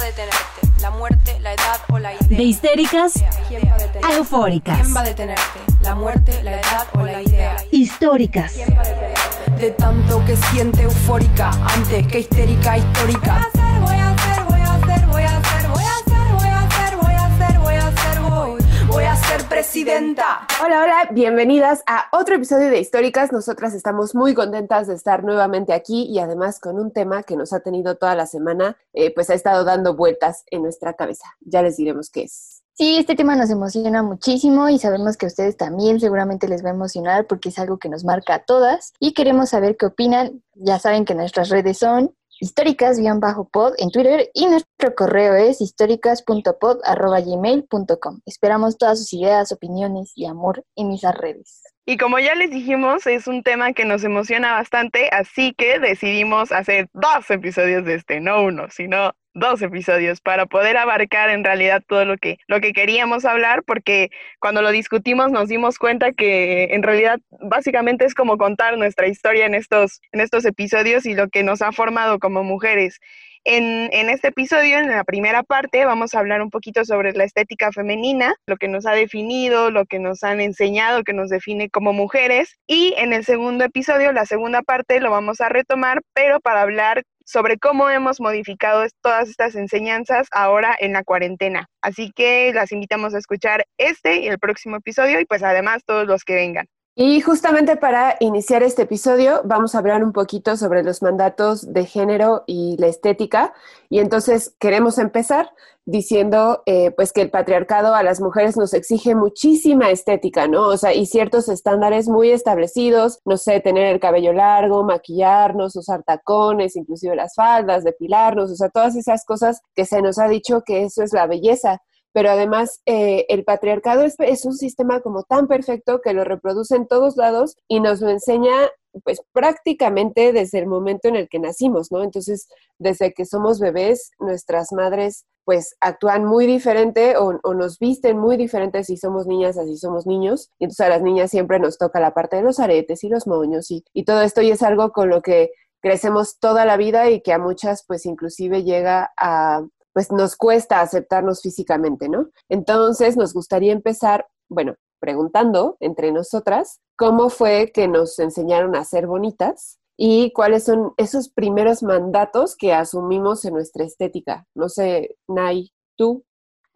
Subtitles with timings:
[0.00, 0.80] a detenerte?
[0.80, 2.38] ¿La muerte, la edad o la idea?
[2.38, 3.12] De histéricas
[3.48, 4.80] ¿Quién va a eufóricas.
[4.80, 5.60] ¿Quién va a detenerte?
[5.82, 7.56] ¿La muerte, la edad o la idea?
[7.70, 8.54] Históricas.
[9.58, 13.46] De tanto que siente eufórica antes que histérica histórica.
[19.70, 20.48] Presidenta.
[20.64, 23.30] Hola, hola, bienvenidas a otro episodio de Históricas.
[23.30, 27.52] Nosotras estamos muy contentas de estar nuevamente aquí y además con un tema que nos
[27.52, 31.36] ha tenido toda la semana, eh, pues ha estado dando vueltas en nuestra cabeza.
[31.40, 32.64] Ya les diremos qué es.
[32.72, 36.70] Sí, este tema nos emociona muchísimo y sabemos que a ustedes también seguramente les va
[36.70, 40.42] a emocionar porque es algo que nos marca a todas y queremos saber qué opinan.
[40.54, 48.20] Ya saben que nuestras redes son históricas-pod en Twitter y nuestro correo es históricas.pod.gmail.com.
[48.26, 51.62] Esperamos todas sus ideas, opiniones y amor en esas redes.
[51.86, 56.52] Y como ya les dijimos, es un tema que nos emociona bastante, así que decidimos
[56.52, 61.82] hacer dos episodios de este, no uno, sino dos episodios para poder abarcar en realidad
[61.86, 66.64] todo lo que, lo que queríamos hablar, porque cuando lo discutimos nos dimos cuenta que
[66.72, 71.28] en realidad básicamente es como contar nuestra historia en estos, en estos episodios y lo
[71.28, 72.98] que nos ha formado como mujeres.
[73.44, 77.24] En, en, este episodio, en la primera parte, vamos a hablar un poquito sobre la
[77.24, 81.70] estética femenina, lo que nos ha definido, lo que nos han enseñado, que nos define
[81.70, 82.58] como mujeres.
[82.66, 87.02] Y en el segundo episodio, la segunda parte, lo vamos a retomar, pero para hablar
[87.30, 91.68] sobre cómo hemos modificado todas estas enseñanzas ahora en la cuarentena.
[91.80, 96.08] Así que las invitamos a escuchar este y el próximo episodio y pues además todos
[96.08, 96.66] los que vengan.
[96.96, 101.86] Y justamente para iniciar este episodio vamos a hablar un poquito sobre los mandatos de
[101.86, 103.54] género y la estética.
[103.88, 105.50] Y entonces queremos empezar
[105.86, 110.66] diciendo eh, pues que el patriarcado a las mujeres nos exige muchísima estética, ¿no?
[110.66, 116.02] O sea, y ciertos estándares muy establecidos, no sé, tener el cabello largo, maquillarnos, usar
[116.02, 120.62] tacones, inclusive las faldas, depilarnos, o sea, todas esas cosas que se nos ha dicho
[120.66, 121.80] que eso es la belleza
[122.12, 126.86] pero además eh, el patriarcado es, un sistema como tan perfecto que lo reproduce en
[126.86, 128.52] todos lados y nos lo enseña
[129.04, 132.02] pues prácticamente desde el momento en el que nacimos, ¿no?
[132.02, 138.18] Entonces, desde que somos bebés, nuestras madres pues actúan muy diferente o, o nos visten
[138.18, 140.50] muy diferente si somos niñas así somos niños.
[140.58, 143.26] Y entonces a las niñas siempre nos toca la parte de los aretes y los
[143.26, 145.50] moños y, y todo esto y es algo con lo que
[145.80, 149.62] crecemos toda la vida y que a muchas pues inclusive llega a
[149.92, 152.28] pues nos cuesta aceptarnos físicamente, ¿no?
[152.48, 159.06] Entonces nos gustaría empezar, bueno, preguntando entre nosotras cómo fue que nos enseñaron a ser
[159.06, 164.46] bonitas y cuáles son esos primeros mandatos que asumimos en nuestra estética.
[164.54, 166.24] No sé, Nay, tú.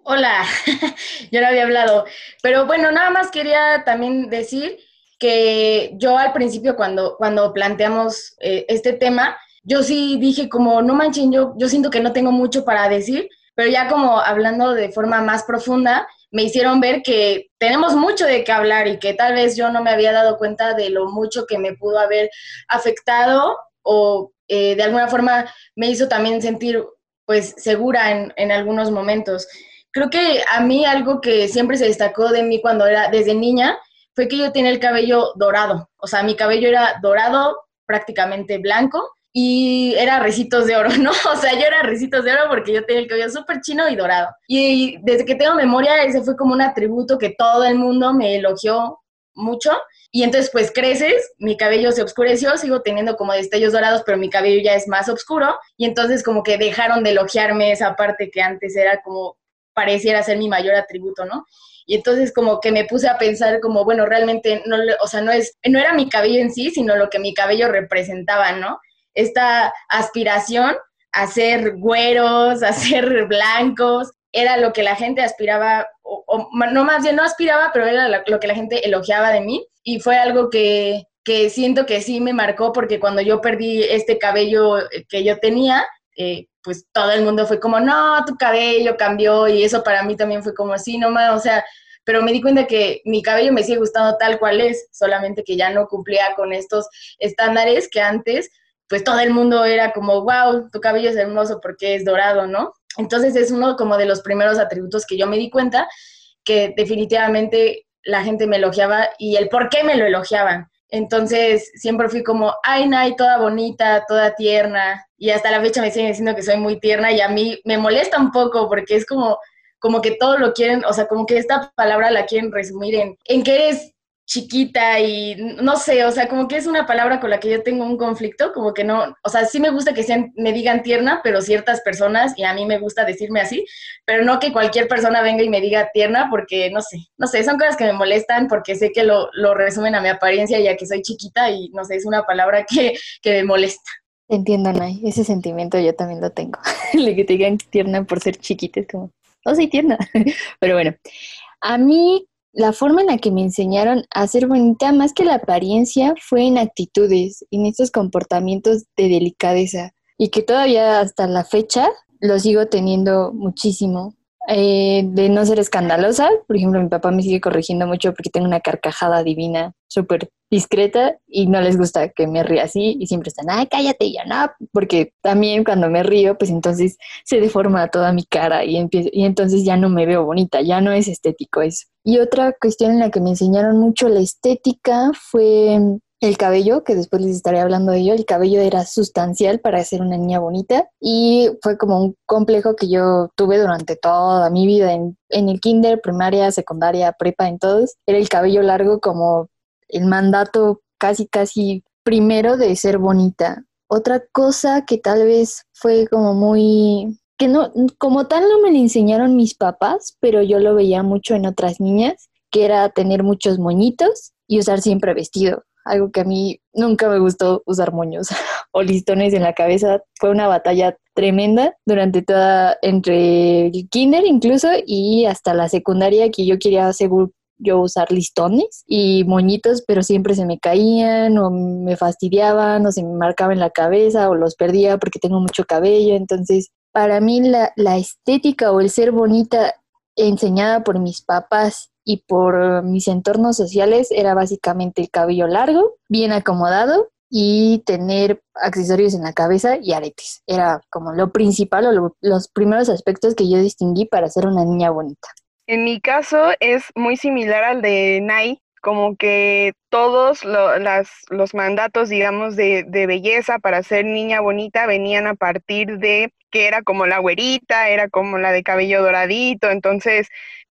[0.02, 0.44] Hola,
[1.32, 2.04] yo no había hablado,
[2.42, 4.78] pero bueno, nada más quería también decir
[5.18, 10.94] que yo al principio cuando, cuando planteamos eh, este tema, yo sí dije como, no
[10.94, 14.90] manchen, yo, yo siento que no tengo mucho para decir, pero ya como hablando de
[14.90, 19.34] forma más profunda, me hicieron ver que tenemos mucho de qué hablar y que tal
[19.34, 22.28] vez yo no me había dado cuenta de lo mucho que me pudo haber
[22.68, 26.84] afectado o eh, de alguna forma me hizo también sentir
[27.24, 29.46] pues segura en, en algunos momentos.
[29.92, 33.78] Creo que a mí algo que siempre se destacó de mí cuando era desde niña
[34.14, 39.10] fue que yo tenía el cabello dorado, o sea, mi cabello era dorado, prácticamente blanco,
[39.36, 41.10] y era recitos de oro, ¿no?
[41.10, 43.96] O sea, yo era recitos de oro porque yo tenía el cabello súper chino y
[43.96, 44.28] dorado.
[44.46, 48.36] Y desde que tengo memoria, ese fue como un atributo que todo el mundo me
[48.36, 49.00] elogió
[49.34, 49.72] mucho.
[50.12, 54.30] Y entonces, pues creces, mi cabello se oscureció, sigo teniendo como destellos dorados, pero mi
[54.30, 55.58] cabello ya es más oscuro.
[55.76, 59.36] Y entonces, como que dejaron de elogiarme esa parte que antes era como
[59.72, 61.44] pareciera ser mi mayor atributo, ¿no?
[61.86, 65.32] Y entonces como que me puse a pensar como, bueno, realmente no, o sea, no
[65.32, 68.78] es, no era mi cabello en sí, sino lo que mi cabello representaba, ¿no?
[69.14, 70.76] Esta aspiración
[71.12, 77.02] a ser güeros, a ser blancos, era lo que la gente aspiraba, o, no más
[77.02, 80.50] bien no aspiraba, pero era lo que la gente elogiaba de mí y fue algo
[80.50, 85.38] que, que, siento que sí me marcó porque cuando yo perdí este cabello que yo
[85.38, 85.86] tenía,
[86.16, 90.16] eh, pues todo el mundo fue como, no, tu cabello cambió y eso para mí
[90.16, 91.64] también fue como así, no más, o sea,
[92.04, 95.56] pero me di cuenta que mi cabello me sigue gustando tal cual es, solamente que
[95.56, 96.88] ya no cumplía con estos
[97.18, 98.50] estándares que antes
[98.88, 102.72] pues todo el mundo era como, wow, tu cabello es hermoso porque es dorado, ¿no?
[102.96, 105.88] Entonces es uno como de los primeros atributos que yo me di cuenta
[106.44, 110.68] que definitivamente la gente me elogiaba y el por qué me lo elogiaban.
[110.90, 115.04] Entonces siempre fui como, ay, Nay, toda bonita, toda tierna.
[115.16, 117.78] Y hasta la fecha me siguen diciendo que soy muy tierna y a mí me
[117.78, 119.38] molesta un poco porque es como,
[119.78, 123.16] como que todo lo quieren, o sea, como que esta palabra la quieren resumir en,
[123.24, 123.93] en que eres
[124.26, 127.62] chiquita y no sé, o sea, como que es una palabra con la que yo
[127.62, 130.82] tengo un conflicto, como que no, o sea, sí me gusta que sean, me digan
[130.82, 133.66] tierna, pero ciertas personas, y a mí me gusta decirme así,
[134.06, 137.44] pero no que cualquier persona venga y me diga tierna, porque no sé, no sé,
[137.44, 140.76] son cosas que me molestan porque sé que lo, lo resumen a mi apariencia ya
[140.76, 143.90] que soy chiquita y no sé, es una palabra que, que me molesta.
[144.28, 146.58] Entiendo, Nay, ese sentimiento yo también lo tengo.
[146.92, 149.10] Que te digan tierna por ser chiquita es como,
[149.44, 149.98] no soy tierna.
[150.60, 150.94] Pero bueno,
[151.60, 155.34] a mí la forma en la que me enseñaron a ser bonita, más que la
[155.34, 161.88] apariencia, fue en actitudes, en estos comportamientos de delicadeza y que todavía hasta la fecha
[162.20, 164.14] lo sigo teniendo muchísimo.
[164.46, 168.46] Eh, de no ser escandalosa, por ejemplo, mi papá me sigue corrigiendo mucho porque tengo
[168.46, 173.28] una carcajada divina, súper discreta y no les gusta que me ría así y siempre
[173.28, 178.12] están, ay, cállate ya, no, porque también cuando me río, pues entonces se deforma toda
[178.12, 181.86] mi cara y, y entonces ya no me veo bonita, ya no es estético eso.
[182.04, 185.80] Y otra cuestión en la que me enseñaron mucho la estética fue
[186.24, 190.00] el cabello, que después les estaré hablando de ello, el cabello era sustancial para ser
[190.00, 194.92] una niña bonita y fue como un complejo que yo tuve durante toda mi vida
[194.92, 197.94] en, en el kinder, primaria, secundaria, prepa, en todos.
[198.06, 199.48] Era el cabello largo como
[199.88, 203.64] el mandato casi, casi primero de ser bonita.
[203.86, 208.78] Otra cosa que tal vez fue como muy que no, como tal no me lo
[208.78, 213.58] enseñaron mis papás, pero yo lo veía mucho en otras niñas, que era tener muchos
[213.58, 218.28] moñitos y usar siempre vestido algo que a mí nunca me gustó usar moños
[218.72, 220.02] o listones en la cabeza.
[220.18, 226.46] Fue una batalla tremenda durante toda, entre el kinder incluso y hasta la secundaria que
[226.46, 231.96] yo quería seguro yo usar listones y moñitos, pero siempre se me caían o me
[231.96, 236.14] fastidiaban o se me marcaba en la cabeza o los perdía porque tengo mucho cabello.
[236.14, 239.74] Entonces, para mí la, la estética o el ser bonita
[240.16, 246.32] enseñada por mis papás y por mis entornos sociales era básicamente el cabello largo, bien
[246.32, 250.42] acomodado y tener accesorios en la cabeza y aretes.
[250.46, 254.90] Era como lo principal o los primeros aspectos que yo distinguí para ser una niña
[254.90, 255.28] bonita.
[255.66, 262.54] En mi caso es muy similar al de Nai, como que todos los mandatos, digamos,
[262.54, 267.18] de, de, belleza para ser niña bonita venían a partir de que era como la
[267.18, 270.28] güerita, era como la de cabello doradito, entonces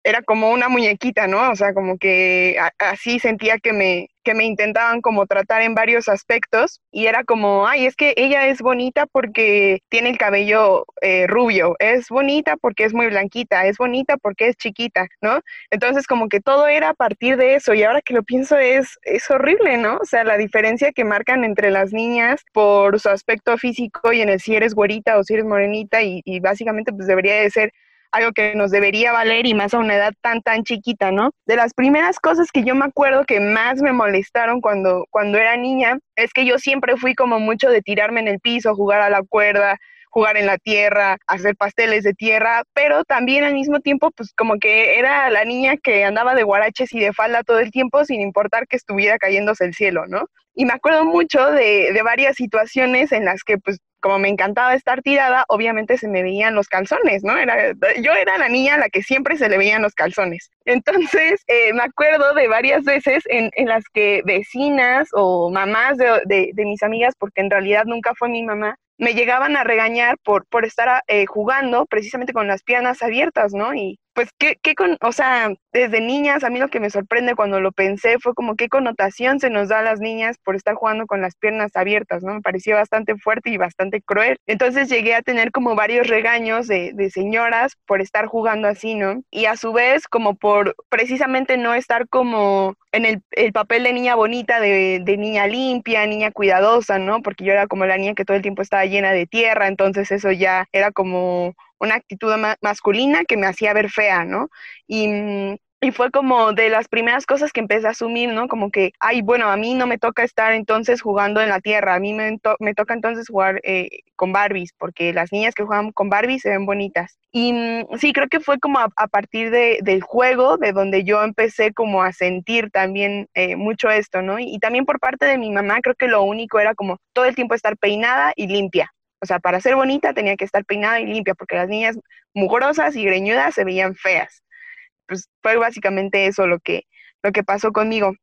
[0.04, 1.52] era como una muñequita, ¿no?
[1.52, 6.08] O sea, como que así sentía que me, que me intentaban como tratar en varios
[6.08, 11.28] aspectos y era como, ay, es que ella es bonita porque tiene el cabello eh,
[11.28, 15.42] rubio, es bonita porque es muy blanquita, es bonita porque es chiquita, ¿no?
[15.70, 18.98] Entonces como que todo era a partir de eso y ahora que lo pienso es,
[19.04, 19.98] es horrible, ¿no?
[19.98, 24.30] O sea, la diferencia que marcan entre las niñas por su aspecto físico y en
[24.30, 27.74] el si eres güerita o si eres morenita y, y básicamente pues debería de ser
[28.12, 31.32] algo que nos debería valer y más a una edad tan, tan chiquita, ¿no?
[31.46, 35.58] De las primeras cosas que yo me acuerdo que más me molestaron cuando, cuando era
[35.58, 39.10] niña es que yo siempre fui como mucho de tirarme en el piso, jugar a
[39.10, 39.78] la cuerda,
[40.10, 44.58] jugar en la tierra, hacer pasteles de tierra, pero también al mismo tiempo, pues como
[44.58, 48.22] que era la niña que andaba de guaraches y de falda todo el tiempo sin
[48.22, 50.26] importar que estuviera cayéndose el cielo, ¿no?
[50.56, 54.74] Y me acuerdo mucho de, de varias situaciones en las que pues como me encantaba
[54.74, 57.38] estar tirada, obviamente se me veían los calzones, ¿no?
[57.38, 60.50] Era, yo era la niña la que siempre se le veían los calzones.
[60.66, 66.22] Entonces, eh, me acuerdo de varias veces en, en, las que vecinas o mamás de,
[66.26, 70.18] de, de, mis amigas, porque en realidad nunca fue mi mamá, me llegaban a regañar
[70.24, 73.74] por, por estar eh, jugando precisamente con las piernas abiertas, ¿no?
[73.74, 77.36] Y pues, ¿qué, qué con, o sea, desde niñas, a mí lo que me sorprende
[77.36, 80.76] cuando lo pensé fue como qué connotación se nos da a las niñas por estar
[80.76, 82.34] jugando con las piernas abiertas, ¿no?
[82.34, 84.36] Me pareció bastante fuerte y bastante cruel.
[84.46, 89.22] Entonces llegué a tener como varios regaños de, de señoras por estar jugando así, ¿no?
[89.32, 93.94] Y a su vez, como por precisamente no estar como en el, el papel de
[93.94, 97.22] niña bonita, de, de, niña limpia, niña cuidadosa, ¿no?
[97.22, 100.12] Porque yo era como la niña que todo el tiempo estaba llena de tierra, entonces
[100.12, 102.32] eso ya era como una actitud
[102.62, 104.50] masculina que me hacía ver fea, ¿no?
[104.88, 105.08] Y,
[105.82, 108.48] y fue como de las primeras cosas que empecé a asumir, ¿no?
[108.50, 111.96] Como que, ay, bueno, a mí no me toca estar entonces jugando en la tierra,
[111.96, 115.92] a mí me, me toca entonces jugar eh, con Barbies, porque las niñas que juegan
[115.94, 117.18] con Barbies se ven bonitas.
[117.32, 117.54] Y
[117.98, 121.74] sí, creo que fue como a, a partir de, del juego, de donde yo empecé
[121.74, 124.38] como a sentir también eh, mucho esto, ¿no?
[124.38, 127.24] Y, y también por parte de mi mamá, creo que lo único era como todo
[127.26, 128.92] el tiempo estar peinada y limpia.
[129.22, 131.98] O sea, para ser bonita tenía que estar peinada y limpia, porque las niñas
[132.34, 134.44] mugrosas y greñudas se veían feas.
[135.08, 136.86] Pues fue básicamente eso lo que,
[137.24, 138.14] lo que pasó conmigo.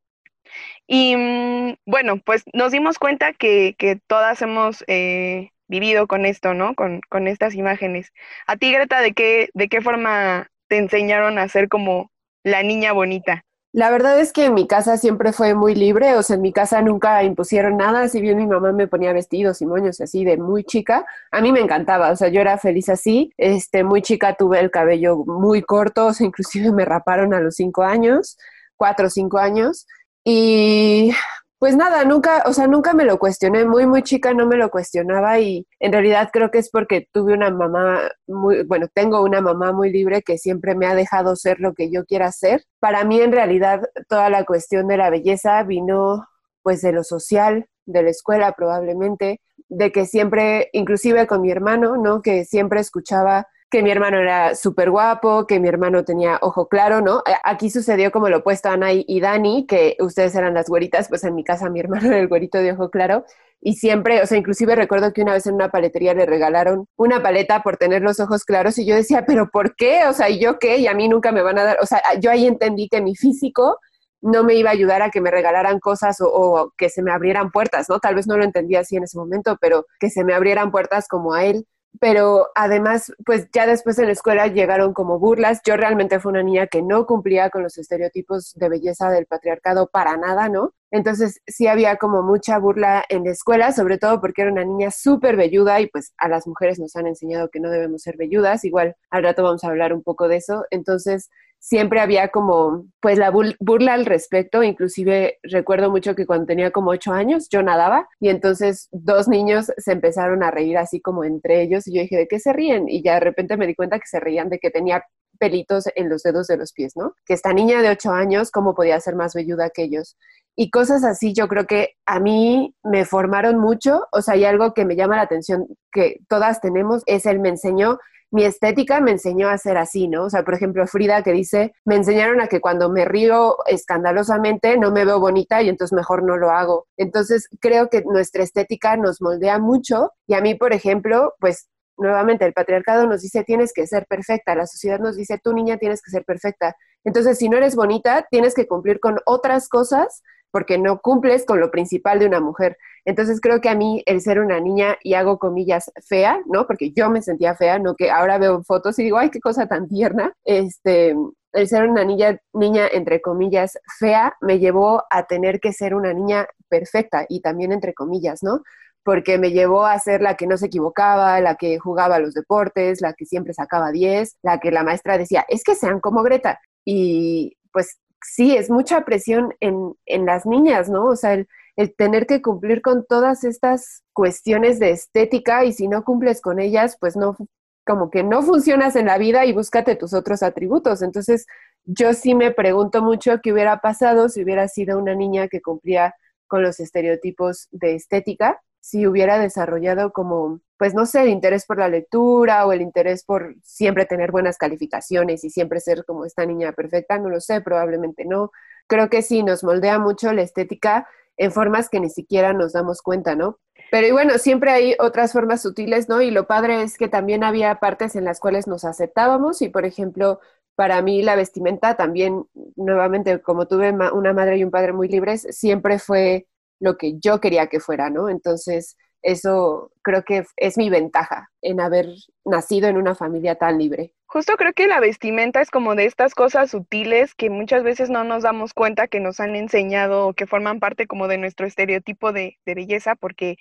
[0.86, 6.54] Y mm, bueno, pues nos dimos cuenta que, que todas hemos eh, vivido con esto,
[6.54, 6.74] ¿no?
[6.74, 8.12] Con, con, estas imágenes.
[8.46, 12.10] A ti, Greta, ¿de qué, ¿de qué forma te enseñaron a ser como
[12.44, 13.44] la niña bonita?
[13.76, 16.50] La verdad es que en mi casa siempre fue muy libre, o sea, en mi
[16.50, 20.38] casa nunca impusieron nada, si bien mi mamá me ponía vestidos y moños así de
[20.38, 24.34] muy chica, a mí me encantaba, o sea, yo era feliz así, este, muy chica
[24.34, 28.38] tuve el cabello muy corto, o sea, inclusive me raparon a los cinco años,
[28.76, 29.86] cuatro o cinco años,
[30.24, 31.12] y
[31.58, 34.70] pues nada, nunca, o sea, nunca me lo cuestioné, muy, muy chica no me lo
[34.70, 39.40] cuestionaba y en realidad creo que es porque tuve una mamá muy, bueno, tengo una
[39.40, 42.64] mamá muy libre que siempre me ha dejado ser lo que yo quiera ser.
[42.78, 46.26] Para mí en realidad toda la cuestión de la belleza vino
[46.62, 51.96] pues de lo social, de la escuela probablemente, de que siempre, inclusive con mi hermano,
[51.96, 52.20] ¿no?
[52.20, 53.46] Que siempre escuchaba
[53.76, 57.22] que mi hermano era súper guapo, que mi hermano tenía ojo claro, ¿no?
[57.44, 61.24] Aquí sucedió como lo opuesto a Ana y Dani, que ustedes eran las güeritas, pues
[61.24, 63.26] en mi casa mi hermano era el güerito de ojo claro.
[63.60, 67.22] Y siempre, o sea, inclusive recuerdo que una vez en una paletería le regalaron una
[67.22, 70.06] paleta por tener los ojos claros y yo decía, pero ¿por qué?
[70.08, 70.78] O sea, ¿y yo qué?
[70.78, 73.14] Y a mí nunca me van a dar, o sea, yo ahí entendí que mi
[73.14, 73.78] físico
[74.22, 77.50] no me iba a ayudar a que me regalaran cosas o, que se me abrieran
[77.50, 77.98] puertas, ¿no?
[77.98, 81.08] Tal vez no lo entendía así en ese momento, pero que se me abrieran puertas
[81.08, 81.66] como a él
[82.00, 85.60] pero además, pues ya después en la escuela llegaron como burlas.
[85.64, 89.88] Yo realmente fui una niña que no cumplía con los estereotipos de belleza del patriarcado
[89.88, 90.72] para nada, ¿no?
[90.90, 94.90] Entonces sí había como mucha burla en la escuela, sobre todo porque era una niña
[94.90, 98.64] súper velluda y pues a las mujeres nos han enseñado que no debemos ser velludas.
[98.64, 100.64] Igual al rato vamos a hablar un poco de eso.
[100.70, 101.30] Entonces
[101.66, 106.92] siempre había como, pues la burla al respecto, inclusive recuerdo mucho que cuando tenía como
[106.92, 111.62] ocho años yo nadaba y entonces dos niños se empezaron a reír así como entre
[111.62, 112.88] ellos y yo dije, ¿de qué se ríen?
[112.88, 115.02] Y ya de repente me di cuenta que se reían de que tenía
[115.40, 117.14] pelitos en los dedos de los pies, ¿no?
[117.26, 120.16] Que esta niña de ocho años, ¿cómo podía ser más velluda que ellos?
[120.54, 124.72] Y cosas así yo creo que a mí me formaron mucho, o sea, hay algo
[124.72, 127.98] que me llama la atención que todas tenemos, es el me enseñó
[128.30, 130.24] mi estética me enseñó a ser así, ¿no?
[130.24, 134.76] O sea, por ejemplo, Frida que dice, me enseñaron a que cuando me río escandalosamente
[134.78, 136.86] no me veo bonita y entonces mejor no lo hago.
[136.96, 142.44] Entonces, creo que nuestra estética nos moldea mucho y a mí, por ejemplo, pues nuevamente
[142.44, 146.02] el patriarcado nos dice tienes que ser perfecta, la sociedad nos dice tu niña tienes
[146.02, 146.76] que ser perfecta.
[147.04, 151.60] Entonces, si no eres bonita, tienes que cumplir con otras cosas porque no cumples con
[151.60, 152.76] lo principal de una mujer.
[153.06, 156.66] Entonces creo que a mí el ser una niña, y hago comillas, fea, ¿no?
[156.66, 159.68] Porque yo me sentía fea, no que ahora veo fotos y digo, ay, qué cosa
[159.68, 160.32] tan tierna.
[160.44, 161.14] Este,
[161.52, 166.12] el ser una niña, niña, entre comillas, fea, me llevó a tener que ser una
[166.12, 168.62] niña perfecta, y también entre comillas, ¿no?
[169.04, 173.00] Porque me llevó a ser la que no se equivocaba, la que jugaba los deportes,
[173.00, 176.58] la que siempre sacaba 10, la que la maestra decía, es que sean como Greta.
[176.84, 181.04] Y pues sí, es mucha presión en, en las niñas, ¿no?
[181.06, 181.46] O sea, el,
[181.76, 186.58] el, tener que cumplir con todas estas cuestiones de estética y si no cumples con
[186.58, 187.36] ellas, pues no,
[187.84, 191.02] como que no funcionas en la vida y búscate tus otros atributos.
[191.02, 191.46] Entonces,
[191.84, 196.14] yo sí me pregunto mucho qué hubiera pasado si hubiera sido una niña que cumplía
[196.48, 201.76] con los estereotipos de estética si hubiera desarrollado como, pues no sé, el interés por
[201.76, 206.46] la lectura o el interés por siempre tener buenas calificaciones y siempre ser como esta
[206.46, 208.52] niña perfecta, no lo sé, probablemente no.
[208.86, 213.02] Creo que sí, nos moldea mucho la estética en formas que ni siquiera nos damos
[213.02, 213.58] cuenta, ¿no?
[213.90, 216.20] Pero y bueno, siempre hay otras formas sutiles, ¿no?
[216.20, 219.84] Y lo padre es que también había partes en las cuales nos aceptábamos y, por
[219.84, 220.40] ejemplo,
[220.74, 225.46] para mí la vestimenta también, nuevamente, como tuve una madre y un padre muy libres,
[225.50, 226.46] siempre fue
[226.80, 228.28] lo que yo quería que fuera, ¿no?
[228.28, 232.06] Entonces, eso creo que es mi ventaja en haber
[232.44, 234.12] nacido en una familia tan libre.
[234.26, 238.22] Justo creo que la vestimenta es como de estas cosas sutiles que muchas veces no
[238.22, 242.32] nos damos cuenta que nos han enseñado o que forman parte como de nuestro estereotipo
[242.32, 243.56] de, de belleza, porque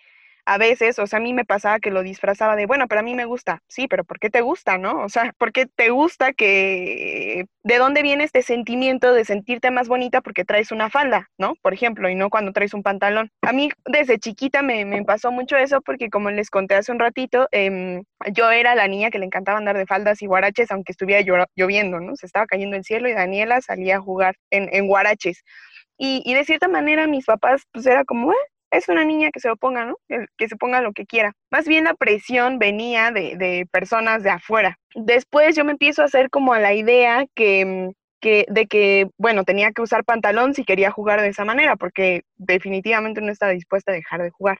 [0.45, 3.03] a veces, o sea, a mí me pasaba que lo disfrazaba de, bueno, pero a
[3.03, 5.03] mí me gusta, sí, pero ¿por qué te gusta, no?
[5.03, 9.87] O sea, ¿por qué te gusta que, de dónde viene este sentimiento de sentirte más
[9.87, 11.55] bonita porque traes una falda, ¿no?
[11.61, 13.31] Por ejemplo, y no cuando traes un pantalón.
[13.41, 16.99] A mí desde chiquita me, me pasó mucho eso porque como les conté hace un
[16.99, 20.91] ratito, eh, yo era la niña que le encantaba andar de faldas y guaraches aunque
[20.91, 21.21] estuviera
[21.55, 22.15] lloviendo, ¿no?
[22.15, 25.43] Se estaba cayendo el cielo y Daniela salía a jugar en, en guaraches.
[25.97, 28.35] Y, y, de cierta manera mis papás, pues era como, eh,
[28.71, 29.97] es una niña que se lo ponga, ¿no?
[30.37, 31.33] Que se ponga lo que quiera.
[31.51, 34.77] Más bien la presión venía de, de personas de afuera.
[34.95, 39.43] Después yo me empiezo a hacer como a la idea que, que, de que, bueno,
[39.43, 43.91] tenía que usar pantalón si quería jugar de esa manera, porque definitivamente no estaba dispuesta
[43.91, 44.59] a dejar de jugar.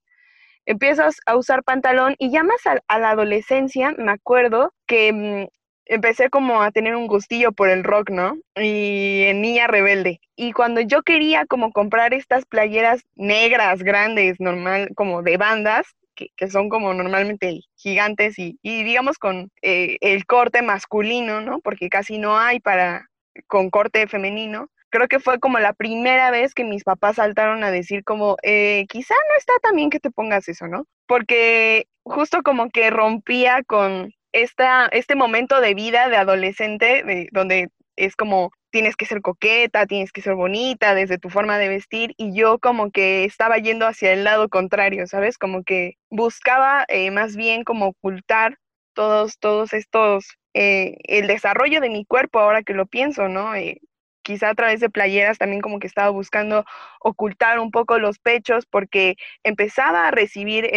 [0.66, 5.48] Empiezo a usar pantalón y ya más a, a la adolescencia me acuerdo que mm,
[5.86, 8.38] empecé como a tener un gustillo por el rock, ¿no?
[8.56, 10.20] Y en niña rebelde.
[10.36, 16.28] Y cuando yo quería como comprar estas playeras negras, grandes, normal, como de bandas, que,
[16.38, 21.60] que son como normalmente gigantes y, y digamos con eh, el corte masculino, ¿no?
[21.60, 23.10] Porque casi no hay para,
[23.48, 27.72] con corte femenino creo que fue como la primera vez que mis papás saltaron a
[27.72, 30.86] decir como, eh, quizá no está tan bien que te pongas eso, ¿no?
[31.06, 37.70] Porque justo como que rompía con esta, este momento de vida de adolescente, de, donde
[37.96, 42.14] es como tienes que ser coqueta, tienes que ser bonita desde tu forma de vestir
[42.18, 45.38] y yo como que estaba yendo hacia el lado contrario, ¿sabes?
[45.38, 48.58] Como que buscaba eh, más bien como ocultar
[48.94, 53.56] todos, todos estos, eh, el desarrollo de mi cuerpo ahora que lo pienso, ¿no?
[53.56, 53.80] Eh,
[54.26, 56.66] quizá a través de playeras también como que estaba buscando
[57.00, 60.70] ocultar un poco los pechos porque empezaba a recibir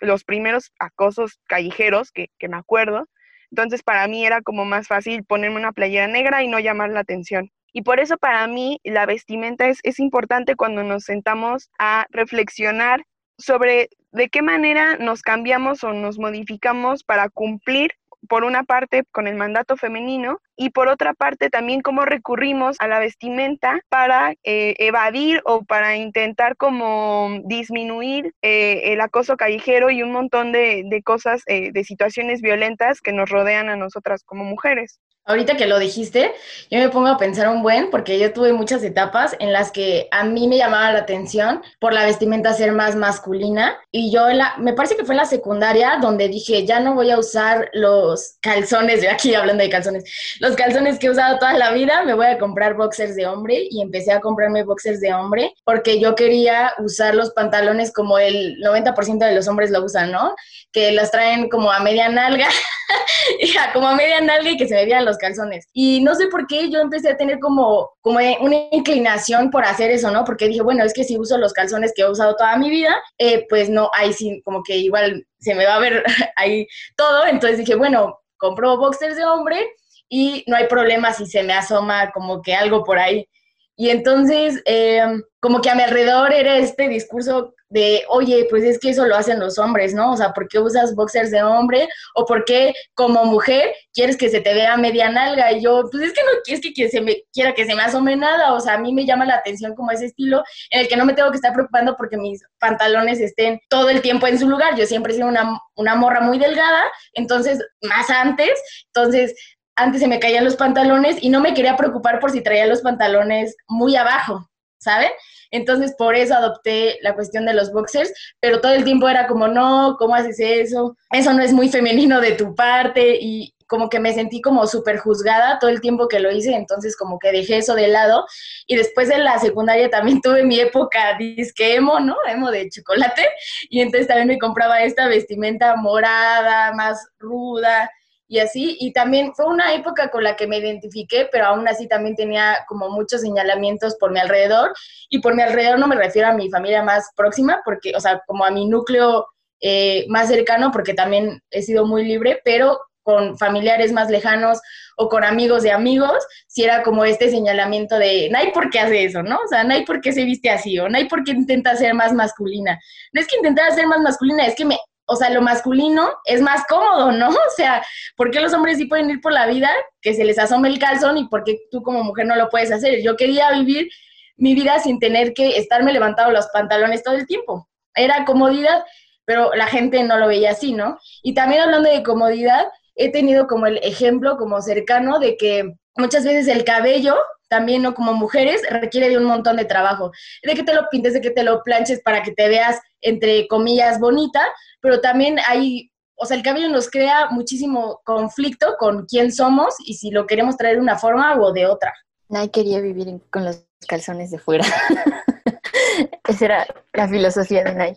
[0.00, 3.06] los primeros acosos callejeros que, que me acuerdo
[3.50, 7.00] entonces para mí era como más fácil ponerme una playera negra y no llamar la
[7.00, 7.50] atención.
[7.72, 13.04] Y por eso para mí la vestimenta es, es importante cuando nos sentamos a reflexionar
[13.38, 17.92] sobre de qué manera nos cambiamos o nos modificamos para cumplir
[18.28, 22.88] por una parte con el mandato femenino y por otra parte también cómo recurrimos a
[22.88, 30.02] la vestimenta para eh, evadir o para intentar como disminuir eh, el acoso callejero y
[30.02, 34.98] un montón de, cosas, eh, de situaciones violentas que nos rodean a nosotras como mujeres.
[35.28, 36.32] Ahorita que lo dijiste,
[36.70, 40.06] yo me pongo a pensar un buen, porque yo tuve muchas etapas en las que
[40.12, 43.76] a mí me llamaba la atención por la vestimenta ser más masculina.
[43.90, 47.10] Y yo, la, me parece que fue en la secundaria donde dije, ya no voy
[47.10, 50.04] a usar los calzones, yo aquí hablando de calzones,
[50.38, 53.66] los calzones que he usado toda la vida, me voy a comprar boxers de hombre
[53.68, 58.58] y empecé a comprarme boxers de hombre porque yo quería usar los pantalones como el
[58.62, 60.36] 90% de los hombres lo usan, ¿no?
[60.70, 62.48] Que las traen como a media nalga,
[63.72, 65.68] como a media nalga y que se me vean los calzones.
[65.72, 69.90] Y no sé por qué yo empecé a tener como, como una inclinación por hacer
[69.90, 70.24] eso, ¿no?
[70.24, 72.94] Porque dije, bueno, es que si uso los calzones que he usado toda mi vida,
[73.18, 76.04] eh, pues no, ahí sí, como que igual se me va a ver
[76.36, 77.26] ahí todo.
[77.26, 79.66] Entonces dije, bueno, compro boxers de hombre
[80.08, 83.28] y no hay problema si se me asoma como que algo por ahí.
[83.76, 85.02] Y entonces, eh,
[85.46, 89.14] como que a mi alrededor era este discurso de, oye, pues es que eso lo
[89.14, 90.10] hacen los hombres, ¿no?
[90.10, 91.88] O sea, ¿por qué usas boxers de hombre?
[92.16, 95.52] ¿O por qué como mujer quieres que se te vea media nalga?
[95.52, 98.16] Y yo, pues es que no es que, se me, quiera que se me asome
[98.16, 100.96] nada, o sea, a mí me llama la atención como ese estilo en el que
[100.96, 104.48] no me tengo que estar preocupando porque mis pantalones estén todo el tiempo en su
[104.48, 104.74] lugar.
[104.76, 106.82] Yo siempre he sido una, una morra muy delgada,
[107.12, 109.32] entonces, más antes, entonces
[109.76, 112.80] antes se me caían los pantalones y no me quería preocupar por si traía los
[112.80, 115.10] pantalones muy abajo, ¿saben?
[115.50, 119.48] Entonces, por eso adopté la cuestión de los boxers, pero todo el tiempo era como,
[119.48, 120.96] no, ¿cómo haces eso?
[121.10, 124.98] Eso no es muy femenino de tu parte y como que me sentí como súper
[124.98, 128.24] juzgada todo el tiempo que lo hice, entonces como que dejé eso de lado.
[128.66, 132.16] Y después en la secundaria también tuve mi época disque emo, ¿no?
[132.28, 133.28] Emo de chocolate.
[133.68, 137.90] Y entonces también me compraba esta vestimenta morada, más ruda,
[138.28, 138.76] y así.
[138.80, 142.64] Y también fue una época con la que me identifiqué, pero aún así también tenía
[142.68, 144.72] como muchos señalamientos por mi alrededor.
[145.10, 148.22] Y por mi alrededor no me refiero a mi familia más próxima, porque, o sea,
[148.26, 149.26] como a mi núcleo
[149.60, 154.60] eh, más cercano, porque también he sido muy libre, pero con familiares más lejanos
[154.96, 158.80] o con amigos de amigos, si era como este señalamiento de, no hay por qué
[158.80, 159.36] hace eso, ¿no?
[159.36, 161.76] O sea, no hay por qué se viste así, o no hay por qué intenta
[161.76, 162.76] ser más masculina.
[163.12, 164.76] No es que intentara ser más masculina, es que me
[165.06, 167.28] o sea, lo masculino es más cómodo, ¿no?
[167.46, 167.82] O sea,
[168.16, 169.70] ¿por qué los hombres sí pueden ir por la vida
[170.02, 172.72] que se les asome el calzón y por qué tú como mujer no lo puedes
[172.72, 173.02] hacer?
[173.02, 173.88] Yo quería vivir
[174.36, 177.68] mi vida sin tener que estarme levantando los pantalones todo el tiempo.
[177.94, 178.84] Era comodidad,
[179.24, 180.98] pero la gente no lo veía así, ¿no?
[181.22, 186.24] Y también hablando de comodidad, he tenido como el ejemplo como cercano de que muchas
[186.24, 187.16] veces el cabello
[187.48, 187.94] también, ¿no?
[187.94, 190.10] Como mujeres, requiere de un montón de trabajo.
[190.42, 193.46] De que te lo pintes, de que te lo planches para que te veas, entre
[193.48, 194.46] comillas, bonita,
[194.80, 199.94] pero también hay, o sea, el cabello nos crea muchísimo conflicto con quién somos y
[199.94, 201.92] si lo queremos traer de una forma o de otra.
[202.28, 204.64] Nadie quería vivir con los calzones de fuera.
[206.28, 207.96] Esa era la filosofía de Nay.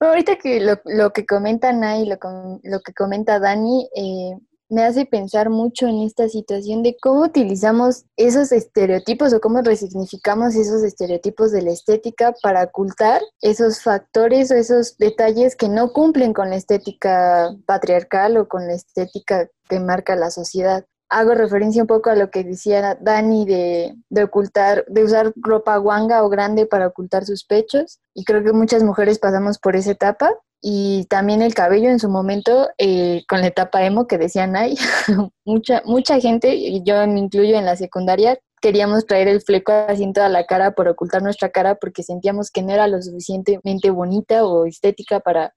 [0.00, 2.18] ahorita que lo, que comenta Nay, lo,
[2.62, 4.36] lo que comenta Dani, eh,
[4.68, 10.54] me hace pensar mucho en esta situación de cómo utilizamos esos estereotipos o cómo resignificamos
[10.54, 16.32] esos estereotipos de la estética para ocultar esos factores o esos detalles que no cumplen
[16.32, 20.84] con la estética patriarcal o con la estética que marca la sociedad.
[21.10, 25.76] Hago referencia un poco a lo que decía Dani de, de ocultar, de usar ropa
[25.76, 28.00] guanga o grande para ocultar sus pechos.
[28.14, 30.34] Y creo que muchas mujeres pasamos por esa etapa
[30.66, 34.74] y también el cabello en su momento eh, con la etapa emo que decían ay
[35.44, 40.04] mucha mucha gente y yo me incluyo en la secundaria queríamos traer el fleco así
[40.04, 43.90] en toda la cara por ocultar nuestra cara porque sentíamos que no era lo suficientemente
[43.90, 45.52] bonita o estética para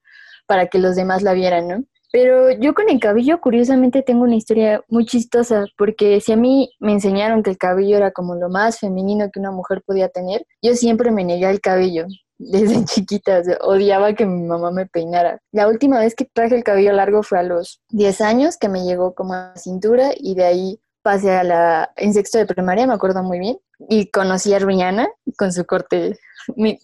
[0.46, 4.36] para que los demás la vieran no Pero yo con el cabello, curiosamente, tengo una
[4.36, 8.50] historia muy chistosa, porque si a mí me enseñaron que el cabello era como lo
[8.50, 12.06] más femenino que una mujer podía tener, yo siempre me negué al cabello.
[12.39, 15.41] Desde chiquita, odiaba que mi mamá me peinara.
[15.52, 18.84] La última vez que traje el cabello largo fue a los 10 años, que me
[18.84, 22.86] llegó como a la cintura, y de ahí pasé a la, en sexto de primaria,
[22.86, 26.17] me acuerdo muy bien, y conocí a Rihanna con su corte.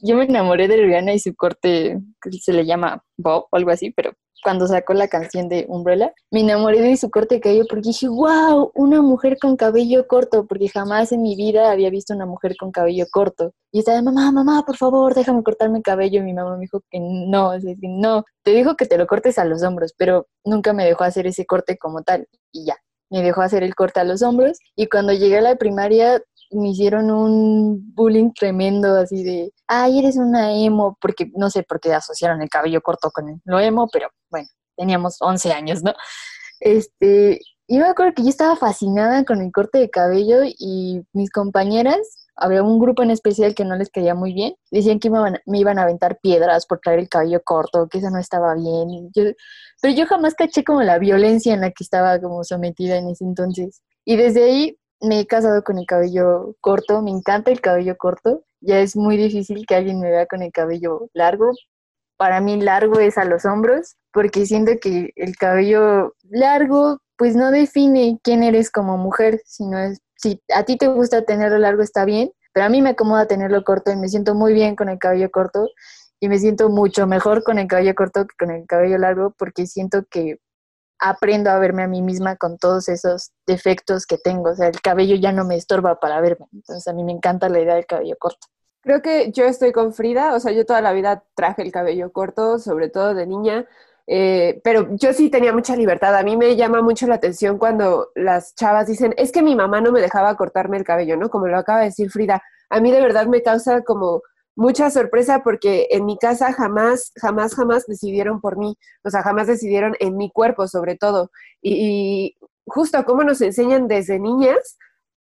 [0.02, 3.72] yo me enamoré de Rihanna y su corte, que se le llama Bob o algo
[3.72, 7.90] así, pero cuando sacó la canción de Umbrella, me enamoré de su corte cabello porque
[7.90, 12.26] dije, wow, una mujer con cabello corto, porque jamás en mi vida había visto una
[12.26, 13.52] mujer con cabello corto.
[13.74, 16.22] Y estaba, mamá, mamá, por favor, déjame cortarme el cabello.
[16.22, 19.38] Y mi mamá me dijo que no, que no, te dijo que te lo cortes
[19.38, 22.28] a los hombros, pero nunca me dejó hacer ese corte como tal.
[22.54, 22.78] Y ya,
[23.14, 26.70] me dejó hacer el corte a los hombros y cuando llegué a la primaria me
[26.70, 31.94] hicieron un bullying tremendo así de, ay, eres una emo, porque no sé por qué
[31.94, 35.94] asociaron el cabello corto con lo emo, pero bueno, teníamos 11 años, ¿no?
[36.60, 41.30] Este, y me acuerdo que yo estaba fascinada con el corte de cabello y mis
[41.30, 42.00] compañeras
[42.36, 44.56] había un grupo en especial que no les quería muy bien.
[44.72, 48.20] Decían que me iban, a aventar piedras por traer el cabello corto, que eso no
[48.20, 49.12] estaba bien.
[49.14, 53.24] pero yo jamás caché como la violencia en la que estaba como sometida en ese
[53.24, 53.82] entonces.
[54.06, 58.44] Y desde ahí me he casado con el cabello corto, me encanta el cabello corto.
[58.62, 61.52] Ya es muy difícil que alguien me vea con el cabello largo.
[62.18, 67.52] Para mí largo es a los hombros, porque siento que el cabello largo pues no
[67.52, 72.06] define quién eres como mujer, sino es si a ti te gusta tenerlo largo está
[72.06, 74.98] bien, pero a mí me acomoda tenerlo corto y me siento muy bien con el
[74.98, 75.68] cabello corto
[76.22, 79.68] y me siento mucho mejor con el cabello corto que con el cabello largo porque
[79.68, 80.38] siento que
[80.98, 84.52] aprendo a verme a mí misma con todos esos defectos que tengo.
[84.52, 86.46] O sea, el cabello ya no me estorba para verme.
[86.54, 88.48] Entonces a mí me encanta la idea del cabello corto.
[88.80, 92.14] Creo que yo estoy con Frida, o sea, yo toda la vida traje el cabello
[92.14, 93.68] corto, sobre todo de niña.
[94.06, 96.16] Eh, pero yo sí tenía mucha libertad.
[96.16, 99.82] A mí me llama mucho la atención cuando las chavas dicen, es que mi mamá
[99.82, 101.30] no me dejaba cortarme el cabello, ¿no?
[101.30, 102.42] Como lo acaba de decir Frida.
[102.70, 104.22] A mí de verdad me causa como
[104.56, 108.78] mucha sorpresa porque en mi casa jamás, jamás, jamás decidieron por mí.
[109.04, 111.32] O sea, jamás decidieron en mi cuerpo sobre todo.
[111.62, 114.78] Y, y justo como nos enseñan desde niñas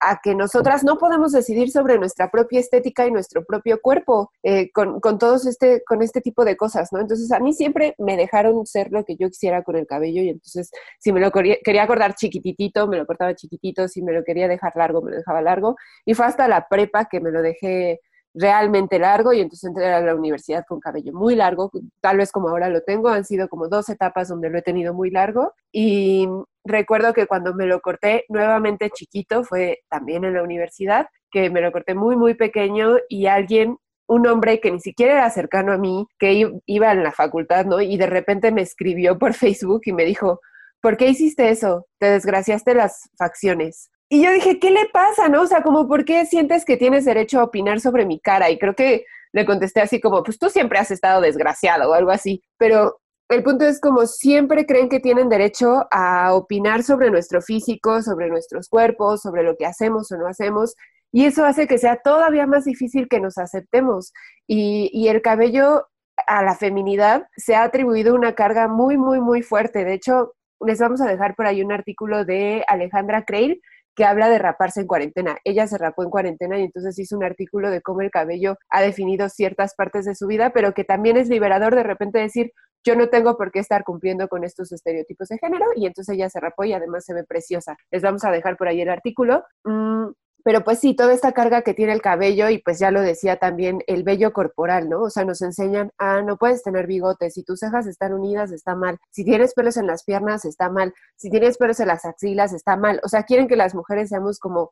[0.10, 4.72] a que nosotras no podemos decidir sobre nuestra propia estética y nuestro propio cuerpo eh,
[4.72, 7.00] con, con, todos este, con este tipo de cosas, ¿no?
[7.00, 10.30] Entonces a mí siempre me dejaron ser lo que yo quisiera con el cabello y
[10.30, 14.48] entonces si me lo quería, acordar chiquititito, me lo cortaba chiquitito, si me lo quería
[14.48, 18.00] dejar largo, me lo dejaba largo y fue hasta la prepa que me lo dejé
[18.34, 22.50] realmente largo y entonces entré a la universidad con cabello muy largo, tal vez como
[22.50, 26.28] ahora lo tengo, han sido como dos etapas donde lo he tenido muy largo y
[26.63, 31.62] recuerdo que cuando me lo corté nuevamente chiquito fue también en la universidad, que me
[31.62, 35.78] lo corté muy muy pequeño y alguien un hombre que ni siquiera era cercano a
[35.78, 37.82] mí, que iba en la facultad, ¿no?
[37.82, 40.39] Y de repente me escribió por Facebook y me dijo,
[40.82, 41.88] ¿por qué hiciste eso?
[41.99, 43.89] Te desgraciaste las facciones.
[44.10, 45.41] Y yo dije, ¿qué le pasa, no?
[45.41, 48.52] O sea, como, ¿por qué sientes que tienes derecho a opinar sobre mi cara?
[48.52, 52.12] Y creo que le contesté así como, pues tú siempre has estado desgraciado o algo
[52.12, 52.43] así.
[52.58, 52.99] Pero
[53.34, 58.30] el punto es como siempre creen que tienen derecho a opinar sobre nuestro físico, sobre
[58.30, 60.76] nuestros cuerpos, sobre lo que hacemos o no hacemos.
[61.12, 64.13] Y eso hace que sea todavía más difícil que nos aceptemos.
[64.48, 65.88] Y, y el cabello
[66.28, 69.84] a la feminidad se ha atribuido una carga muy, muy, muy fuerte.
[69.84, 73.62] De hecho, les vamos a dejar por ahí un artículo de Alejandra Creil,
[73.96, 75.38] que habla de raparse en cuarentena.
[75.43, 78.82] Ella se rapó en cuarentena y entonces hizo un artículo de cómo el cabello ha
[78.82, 82.52] definido ciertas partes de su vida, pero que también es liberador de repente decir,
[82.84, 86.30] yo no tengo por qué estar cumpliendo con estos estereotipos de género y entonces ella
[86.30, 87.78] se rapó y además se ve preciosa.
[87.91, 89.43] Les vamos a dejar por ahí el artículo.
[89.63, 90.10] Mm,
[90.43, 93.38] pero pues sí, toda esta carga que tiene el cabello y pues ya lo decía
[93.38, 95.04] también el vello corporal, ¿no?
[95.04, 98.76] O sea, nos enseñan, ah, no puedes tener bigotes, si tus cejas están unidas está
[98.76, 102.52] mal, si tienes pelos en las piernas está mal, si tienes pelos en las axilas
[102.52, 104.72] está mal, o sea, quieren que las mujeres seamos como,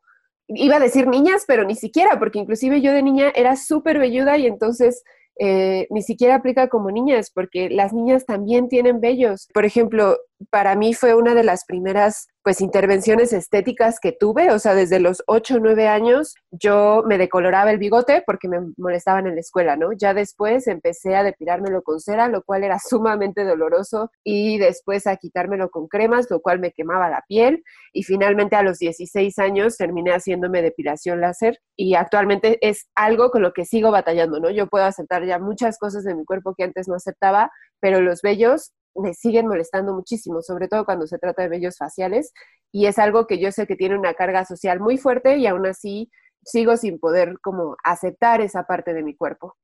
[0.49, 4.37] iba a decir niñas, pero ni siquiera, porque inclusive yo de niña era súper velluda
[4.37, 5.03] y entonces
[5.43, 9.47] eh, ni siquiera aplica como niñas, porque las niñas también tienen vellos.
[9.55, 10.19] Por ejemplo,
[10.51, 14.99] para mí fue una de las primeras pues intervenciones estéticas que tuve, o sea, desde
[14.99, 19.41] los 8 o 9 años yo me decoloraba el bigote porque me molestaban en la
[19.41, 19.93] escuela, ¿no?
[19.93, 25.17] Ya después empecé a depilármelo con cera, lo cual era sumamente doloroso, y después a
[25.17, 29.77] quitármelo con cremas, lo cual me quemaba la piel, y finalmente a los 16 años
[29.77, 34.49] terminé haciéndome depilación láser, y actualmente es algo con lo que sigo batallando, ¿no?
[34.49, 38.21] Yo puedo aceptar ya muchas cosas de mi cuerpo que antes no aceptaba, pero los
[38.21, 42.33] vellos me siguen molestando muchísimo, sobre todo cuando se trata de vellos faciales,
[42.71, 45.65] y es algo que yo sé que tiene una carga social muy fuerte y aún
[45.65, 46.09] así
[46.43, 49.55] sigo sin poder como aceptar esa parte de mi cuerpo.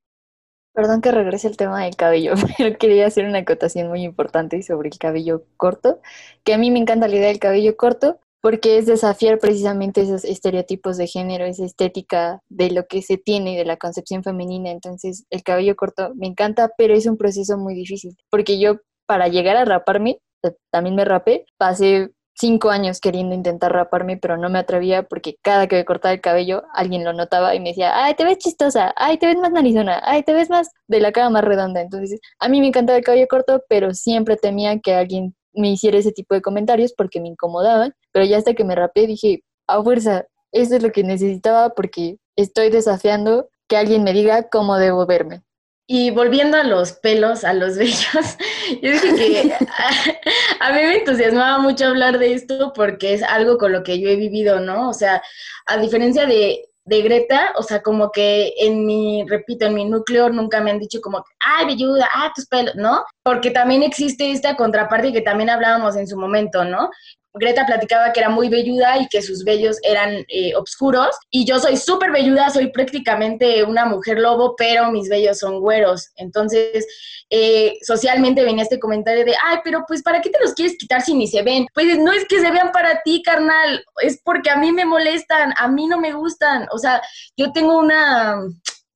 [0.74, 4.90] Perdón que regrese el tema del cabello, pero quería hacer una acotación muy importante sobre
[4.90, 6.02] el cabello corto,
[6.44, 10.24] que a mí me encanta la idea del cabello corto porque es desafiar precisamente esos
[10.24, 14.70] estereotipos de género, esa estética de lo que se tiene de la concepción femenina.
[14.70, 18.78] Entonces, el cabello corto me encanta, pero es un proceso muy difícil, porque yo
[19.08, 24.38] para llegar a raparme, eh, también me rapé, pasé cinco años queriendo intentar raparme, pero
[24.38, 27.70] no me atrevía porque cada que me cortaba el cabello alguien lo notaba y me
[27.70, 31.00] decía, ay, te ves chistosa, ay, te ves más narizona, ay, te ves más de
[31.00, 31.82] la cara más redonda.
[31.82, 35.98] Entonces, a mí me encantaba el cabello corto, pero siempre temía que alguien me hiciera
[35.98, 39.82] ese tipo de comentarios porque me incomodaban, pero ya hasta que me rapé dije, a
[39.82, 45.06] fuerza, eso es lo que necesitaba porque estoy desafiando que alguien me diga cómo debo
[45.06, 45.42] verme.
[45.90, 48.38] Y volviendo a los pelos, a los vellos,
[48.82, 49.54] yo dije que
[50.60, 54.10] a, mí me entusiasmaba mucho hablar de esto porque es algo con lo que yo
[54.10, 54.90] he vivido, ¿no?
[54.90, 55.24] O sea,
[55.66, 60.30] a diferencia de, de Greta, o sea, como que en mi, repito, en mi núcleo
[60.30, 63.06] nunca me han dicho como, ay, velluda, ah, tus pelos, ¿no?
[63.24, 66.90] Porque también existe esta contraparte que también hablábamos en su momento, ¿no?
[67.34, 71.16] Greta platicaba que era muy velluda y que sus vellos eran eh, oscuros.
[71.30, 76.10] Y yo soy súper velluda, soy prácticamente una mujer lobo, pero mis vellos son güeros.
[76.16, 76.88] Entonces,
[77.30, 81.02] eh, socialmente venía este comentario de, ay, pero pues, ¿para qué te los quieres quitar
[81.02, 81.68] si ni se ven?
[81.74, 85.54] Pues no es que se vean para ti, carnal, es porque a mí me molestan,
[85.58, 86.68] a mí no me gustan.
[86.72, 87.02] O sea,
[87.36, 88.38] yo tengo una,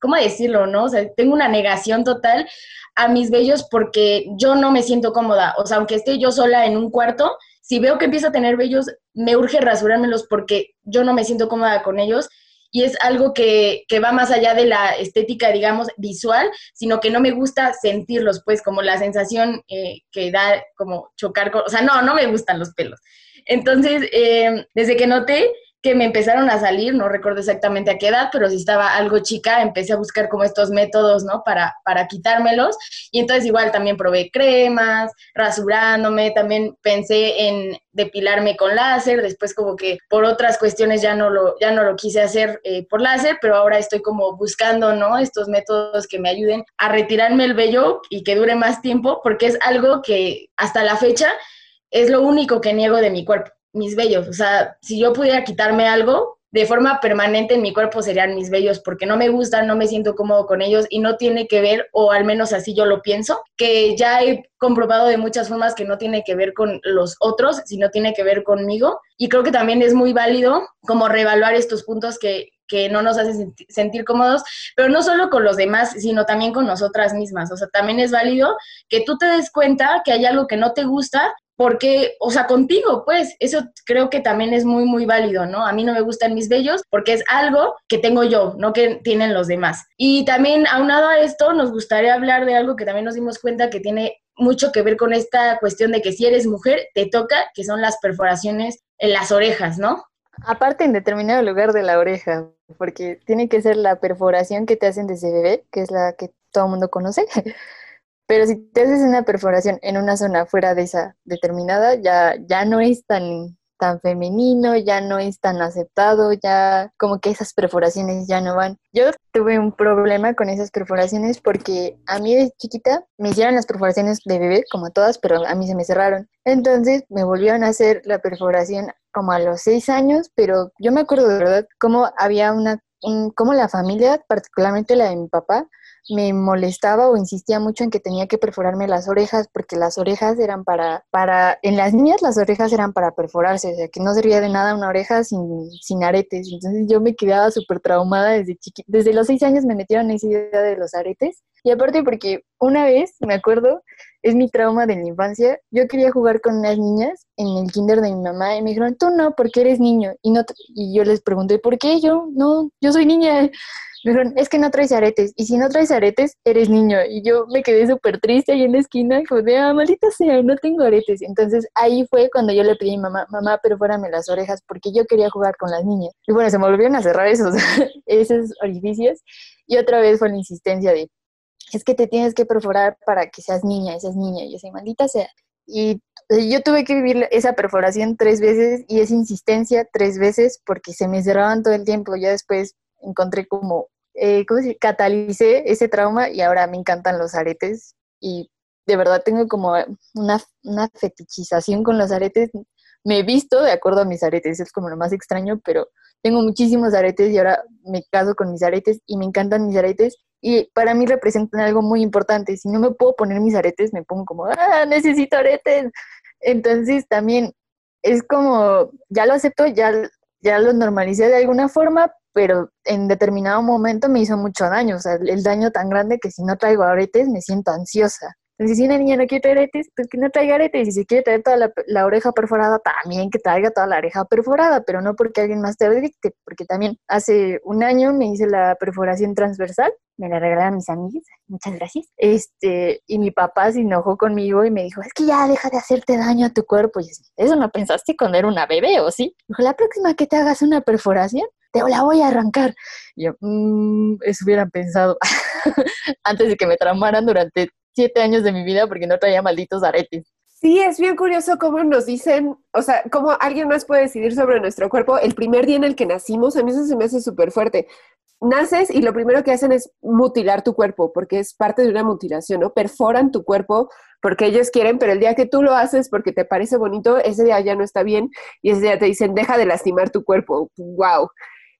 [0.00, 0.84] ¿cómo decirlo, no?
[0.84, 2.48] O sea, tengo una negación total
[2.94, 5.54] a mis vellos porque yo no me siento cómoda.
[5.58, 7.36] O sea, aunque esté yo sola en un cuarto,
[7.72, 11.48] si veo que empiezo a tener vellos, me urge rasurármelos porque yo no me siento
[11.48, 12.28] cómoda con ellos
[12.70, 17.18] y es algo que, va más allá de la estética, digamos, visual, sino que no
[17.18, 21.80] me gusta sentirlos, pues como la sensación eh, que da como chocar con, o sea,
[21.80, 23.00] no, no me gustan los pelos.
[23.46, 25.50] Entonces, eh, desde que noté
[25.82, 29.18] que me empezaron a salir, no recuerdo exactamente a qué edad, pero si estaba algo
[29.18, 31.42] chica, empecé a buscar como estos métodos, ¿no?
[31.44, 32.76] Para, para quitármelos.
[33.10, 39.74] Y entonces igual también probé cremas, rasurándome, también pensé en depilarme con láser, después como
[39.74, 43.38] que por otras cuestiones ya no lo, ya no lo quise hacer eh, por láser,
[43.42, 45.18] pero ahora estoy como buscando, ¿no?
[45.18, 49.46] Estos métodos que me ayuden a retirarme el vello y que dure más tiempo, porque
[49.46, 51.32] es algo que hasta la fecha
[51.90, 54.28] es lo único que niego de mi cuerpo mis vellos.
[54.28, 58.50] O sea, si yo pudiera quitarme algo de forma permanente en mi cuerpo serían mis
[58.50, 61.62] vellos, porque no me gustan, no me siento cómodo con ellos y no tiene que
[61.62, 65.74] ver, o al menos así yo lo pienso, que ya he comprobado de muchas formas
[65.74, 69.00] que no tiene que ver con los otros, sino tiene que ver conmigo.
[69.16, 73.16] Y creo que también es muy válido como reevaluar estos puntos que, que no nos
[73.16, 74.42] hacen sentir cómodos,
[74.76, 77.50] pero no solo con los demás, sino también con nosotras mismas.
[77.50, 78.56] O sea, también es válido
[78.90, 82.46] que tú te des cuenta que hay algo que no te gusta porque, o sea,
[82.46, 85.66] contigo, pues, eso creo que también es muy, muy válido, ¿no?
[85.66, 88.96] A mí no me gustan mis bellos porque es algo que tengo yo, no que
[89.04, 89.84] tienen los demás.
[89.96, 93.70] Y también, aunado a esto, nos gustaría hablar de algo que también nos dimos cuenta
[93.70, 97.36] que tiene mucho que ver con esta cuestión de que si eres mujer, te toca,
[97.54, 100.04] que son las perforaciones en las orejas, ¿no?
[100.44, 104.86] Aparte en determinado lugar de la oreja, porque tiene que ser la perforación que te
[104.86, 107.26] hacen desde bebé, que es la que todo el mundo conoce.
[108.32, 112.64] Pero si te haces una perforación en una zona fuera de esa determinada, ya, ya
[112.64, 118.26] no es tan, tan femenino, ya no es tan aceptado, ya como que esas perforaciones
[118.26, 118.78] ya no van.
[118.90, 123.66] Yo tuve un problema con esas perforaciones porque a mí de chiquita me hicieron las
[123.66, 126.26] perforaciones de bebé, como todas, pero a mí se me cerraron.
[126.46, 131.02] Entonces me volvieron a hacer la perforación como a los seis años, pero yo me
[131.02, 132.82] acuerdo de verdad cómo había una,
[133.36, 135.68] cómo la familia, particularmente la de mi papá,
[136.10, 140.38] me molestaba o insistía mucho en que tenía que perforarme las orejas porque las orejas
[140.38, 144.14] eran para, para, en las niñas las orejas eran para perforarse, o sea, que no
[144.14, 146.48] servía de nada una oreja sin, sin aretes.
[146.52, 148.86] Entonces yo me quedaba súper traumada desde chiquita.
[148.90, 151.42] Desde los seis años me metieron esa idea de los aretes.
[151.64, 153.82] Y aparte porque una vez, me acuerdo,
[154.22, 158.00] es mi trauma de la infancia, yo quería jugar con unas niñas en el kinder
[158.00, 160.12] de mi mamá y me dijeron, tú no, porque eres niño.
[160.22, 160.42] Y, no
[160.74, 162.28] y yo les pregunté, ¿por qué yo?
[162.32, 163.50] No, yo soy niña.
[164.04, 165.32] Me dijeron, es que no traes aretes.
[165.36, 166.98] Y si no traes aretes, eres niño.
[167.08, 170.42] Y yo me quedé súper triste ahí en la esquina, como de, ah, maldita sea,
[170.42, 171.22] no tengo aretes.
[171.22, 174.60] Entonces ahí fue cuando yo le pedí a mi mamá, mamá, pero fuérame las orejas,
[174.66, 176.12] porque yo quería jugar con las niñas.
[176.26, 177.54] Y bueno, se me volvieron a cerrar esos,
[178.06, 179.20] esos orificios.
[179.66, 181.08] Y otra vez fue la insistencia de,
[181.72, 184.44] es que te tienes que perforar para que seas niña, seas niña.
[184.44, 185.28] Y yo soy maldita sea.
[185.66, 190.92] Y yo tuve que vivir esa perforación tres veces y esa insistencia tres veces porque
[190.92, 192.16] se me cerraban todo el tiempo.
[192.16, 197.34] Ya después encontré como, eh, ¿cómo se Catalicé ese trauma y ahora me encantan los
[197.34, 198.50] aretes y
[198.86, 199.74] de verdad tengo como
[200.14, 202.50] una, una fetichización con los aretes.
[203.04, 205.88] Me he visto de acuerdo a mis aretes, es como lo más extraño, pero
[206.22, 210.18] tengo muchísimos aretes y ahora me caso con mis aretes y me encantan mis aretes
[210.40, 212.56] y para mí representan algo muy importante.
[212.56, 215.90] Si no me puedo poner mis aretes, me pongo como, ah, necesito aretes.
[216.40, 217.52] Entonces también
[218.02, 219.92] es como, ya lo acepto, ya,
[220.40, 225.00] ya lo normalicé de alguna forma, pero en determinado momento me hizo mucho daño, o
[225.00, 228.36] sea, el daño tan grande que si no traigo aretes me siento ansiosa.
[228.62, 230.86] Entonces, si una niña no quiere traer aretes, pues que no traiga aretes.
[230.86, 234.82] Y si quiere traer toda la, oreja perforada, también que traiga toda la oreja perforada,
[234.82, 238.46] pero no porque alguien más te lo dicte, porque también hace un año me hice
[238.46, 242.06] la perforación transversal, me la regalaron mis amigas, muchas gracias.
[242.16, 245.78] Este, y mi papá se enojó conmigo y me dijo, es que ya deja de
[245.78, 247.00] hacerte daño a tu cuerpo.
[247.00, 249.34] Y yo, ¿eso no pensaste cuando era una bebé o sí?
[249.48, 252.74] Dijo, la próxima que te hagas una perforación, te la voy a arrancar.
[253.16, 255.18] Y yo, mmm, eso hubieran pensado
[256.24, 259.82] antes de que me traumaran durante siete años de mi vida porque no traía malditos
[259.82, 260.32] aretes.
[260.46, 264.60] Sí, es bien curioso cómo nos dicen, o sea, cómo alguien más puede decidir sobre
[264.60, 266.56] nuestro cuerpo el primer día en el que nacimos.
[266.56, 267.88] A mí eso se me hace súper fuerte.
[268.40, 272.04] Naces y lo primero que hacen es mutilar tu cuerpo, porque es parte de una
[272.04, 272.72] mutilación, ¿no?
[272.72, 273.88] Perforan tu cuerpo
[274.20, 277.42] porque ellos quieren, pero el día que tú lo haces porque te parece bonito, ese
[277.42, 278.30] día ya no está bien
[278.62, 280.70] y ese día te dicen, deja de lastimar tu cuerpo.
[280.76, 281.28] ¡Wow!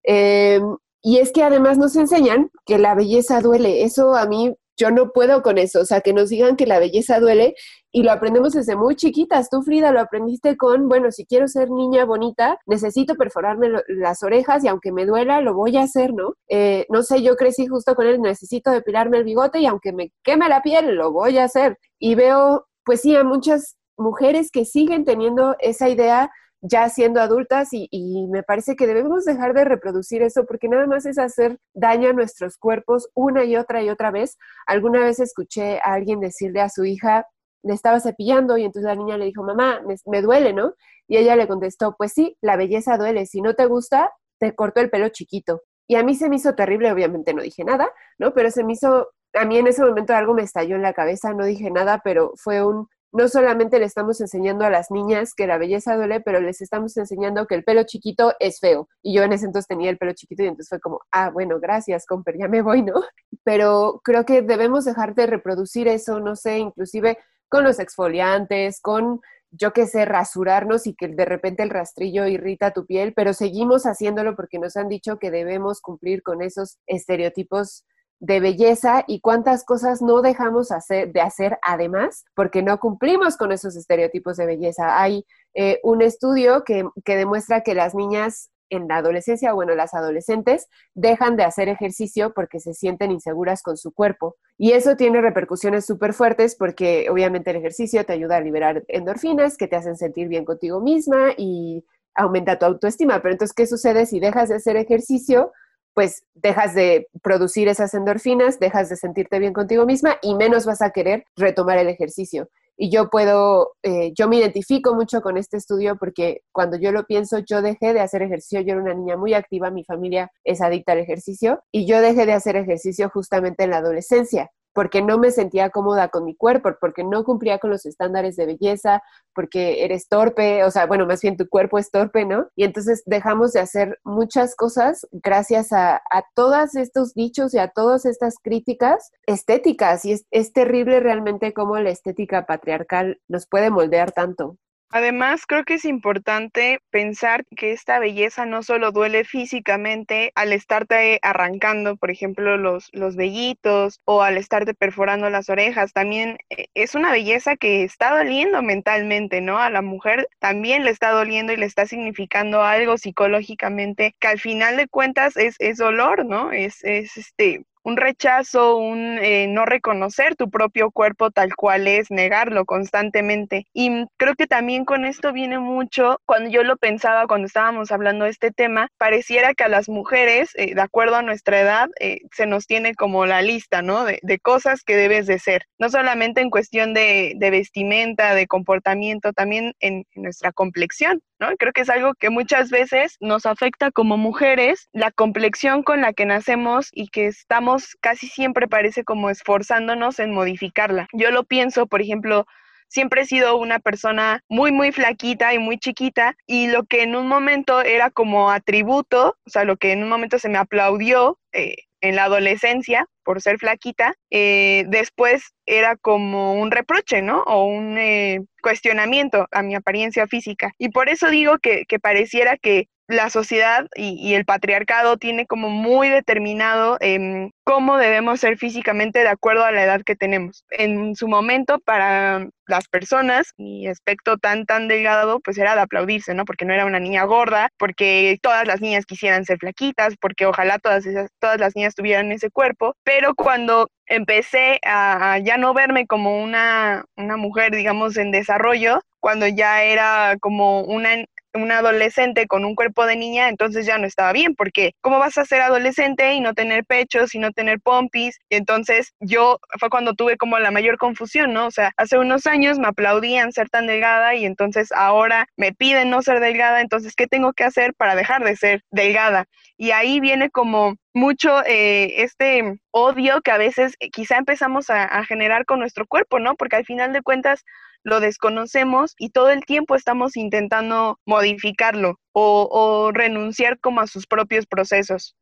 [0.04, 3.82] Em, y es que además nos enseñan que la belleza duele.
[3.84, 6.78] Eso a mí yo no puedo con eso, o sea, que nos digan que la
[6.78, 7.54] belleza duele
[7.92, 9.50] y lo aprendemos desde muy chiquitas.
[9.50, 14.64] Tú, Frida, lo aprendiste con, bueno, si quiero ser niña bonita, necesito perforarme las orejas
[14.64, 16.34] y aunque me duela, lo voy a hacer, ¿no?
[16.48, 20.10] Eh, no sé, yo crecí justo con él, necesito depilarme el bigote y aunque me
[20.22, 21.78] queme la piel, lo voy a hacer.
[21.98, 26.30] Y veo, pues sí, a muchas mujeres que siguen teniendo esa idea
[26.62, 31.04] ya siendo adultas y, me parece que debemos dejar de reproducir eso porque nada más
[31.06, 34.38] es hacer daño a nuestros cuerpos una y otra y otra vez.
[34.66, 37.26] Alguna vez escuché a alguien decirle a su hija,
[37.64, 40.74] le estaba cepillando y entonces la niña le dijo, mamá, me, duele, ¿no?
[41.08, 44.80] Y ella le contestó, pues sí, la belleza duele, si no te gusta, te cortó
[44.80, 45.62] el pelo chiquito.
[45.88, 48.32] Y a mí se me hizo terrible, obviamente no dije nada, ¿no?
[48.34, 51.34] Pero se me hizo, a mí en ese momento algo me estalló en la cabeza,
[51.34, 55.46] no dije nada, pero fue un, no solamente le estamos enseñando a las niñas que
[55.46, 58.88] la belleza duele, pero les estamos enseñando que el pelo chiquito es feo.
[59.02, 61.60] Y yo en ese entonces tenía el pelo chiquito y entonces fue como, ah, bueno,
[61.60, 62.94] gracias, Comper, ya me voy, ¿no?
[63.44, 69.20] Pero creo que debemos dejar de reproducir eso, no sé, inclusive con los exfoliantes, con,
[69.50, 73.84] yo qué sé, rasurarnos y que de repente el rastrillo irrita tu piel, pero seguimos
[73.84, 77.84] haciéndolo porque nos han dicho que debemos cumplir con esos estereotipos
[78.22, 83.50] de belleza y cuántas cosas no dejamos hacer, de hacer además porque no cumplimos con
[83.50, 85.02] esos estereotipos de belleza.
[85.02, 89.92] Hay eh, un estudio que, que demuestra que las niñas en la adolescencia, bueno, las
[89.92, 94.36] adolescentes dejan de hacer ejercicio porque se sienten inseguras con su cuerpo.
[94.56, 99.56] Y eso tiene repercusiones súper fuertes porque obviamente el ejercicio te ayuda a liberar endorfinas
[99.56, 103.20] que te hacen sentir bien contigo misma y aumenta tu autoestima.
[103.20, 105.50] Pero entonces, ¿qué sucede si dejas de hacer ejercicio?
[105.94, 110.82] Pues dejas de producir esas endorfinas, dejas de sentirte bien contigo misma y menos vas
[110.82, 112.48] a querer retomar el ejercicio.
[112.76, 117.04] Y yo puedo, eh, yo me identifico mucho con este estudio porque cuando yo lo
[117.04, 120.62] pienso, yo dejé de hacer ejercicio, yo era una niña muy activa, mi familia es
[120.62, 125.18] adicta al ejercicio y yo dejé de hacer ejercicio justamente en la adolescencia porque no
[125.18, 129.02] me sentía cómoda con mi cuerpo, porque no cumplía con los estándares de belleza,
[129.34, 132.48] porque eres torpe, o sea, bueno, más bien tu cuerpo es torpe, ¿no?
[132.56, 136.02] Y entonces dejamos de hacer muchas cosas gracias a,
[136.34, 140.04] todos estos dichos y a todas estas críticas estéticas.
[140.04, 144.56] Y es terrible realmente cómo la estética patriarcal nos puede moldear tanto.
[144.94, 151.18] Además, creo que es importante pensar que esta belleza no solo duele físicamente al estarte
[151.22, 156.94] arrancando, por ejemplo, los, los vellitos o al estarte perforando las orejas, también eh, es
[156.94, 159.58] una belleza que está doliendo mentalmente, ¿no?
[159.58, 164.40] A la mujer también le está doliendo y le está significando algo psicológicamente que al
[164.40, 166.52] final de cuentas es, es dolor, ¿no?
[166.52, 172.10] Es, es este, un rechazo, un eh, no reconocer tu propio cuerpo tal cual es,
[172.10, 173.66] negarlo constantemente.
[173.72, 178.24] Y creo que también con esto viene mucho, cuando yo lo pensaba, cuando estábamos hablando
[178.24, 182.20] de este tema, pareciera que a las mujeres, eh, de acuerdo a nuestra edad, eh,
[182.32, 184.04] se nos tiene como la lista, ¿no?
[184.04, 189.74] De, cosas que debes de ser, no solamente en cuestión de, vestimenta, de comportamiento, también
[189.78, 191.22] en nuestra complexión.
[191.58, 196.12] Creo que es algo que muchas veces nos afecta como mujeres, la complexión con la
[196.12, 201.08] que nacemos y que estamos casi siempre parece como esforzándonos en modificarla.
[201.12, 202.46] Yo lo pienso, por ejemplo,
[202.88, 207.16] siempre he sido una persona muy, muy flaquita y muy chiquita y lo que en
[207.16, 211.38] un momento era como atributo, o sea, lo que en un momento se me aplaudió
[211.52, 217.42] eh, en la adolescencia por ser flaquita, eh, después era como un reproche, ¿no?
[217.44, 220.72] O un eh, cuestionamiento a mi apariencia física.
[220.78, 226.08] Y por eso digo que, pareciera que la sociedad y, el patriarcado tiene como muy
[226.08, 230.64] determinado em, cómo debemos ser físicamente de acuerdo a la edad que tenemos.
[230.70, 236.34] En su momento, para las personas, mi aspecto tan, tan delgado, pues era de aplaudirse,
[236.34, 236.44] ¿no?
[236.44, 240.78] Porque no era una niña gorda, porque todas las niñas quisieran ser flaquitas, porque ojalá
[240.78, 242.94] todas, esas, todas las niñas tuvieran ese cuerpo.
[243.04, 249.46] Pero cuando empecé a, ya no verme como una, una mujer, digamos, en desarrollo, cuando
[249.46, 251.24] ya era como una
[251.54, 255.38] una adolescente con un cuerpo de niña, entonces ya no estaba bien, porque ¿cómo vas
[255.38, 258.38] a ser adolescente y no tener pechos y no tener pompis?
[258.48, 261.66] Y entonces yo fue cuando tuve como la mayor confusión, ¿no?
[261.66, 266.10] O sea, hace unos años me aplaudían ser tan delgada y entonces ahora me piden
[266.10, 269.46] no ser delgada, entonces ¿qué tengo que hacer para dejar de ser delgada?
[269.76, 275.66] Y ahí viene como mucho eh, este odio que a veces quizá empezamos a generar
[275.66, 276.54] con nuestro cuerpo, ¿no?
[276.54, 277.64] Porque al final de cuentas
[278.04, 284.66] lo desconocemos y todo el tiempo estamos intentando modificarlo o, renunciar como a sus propios
[284.66, 285.36] procesos.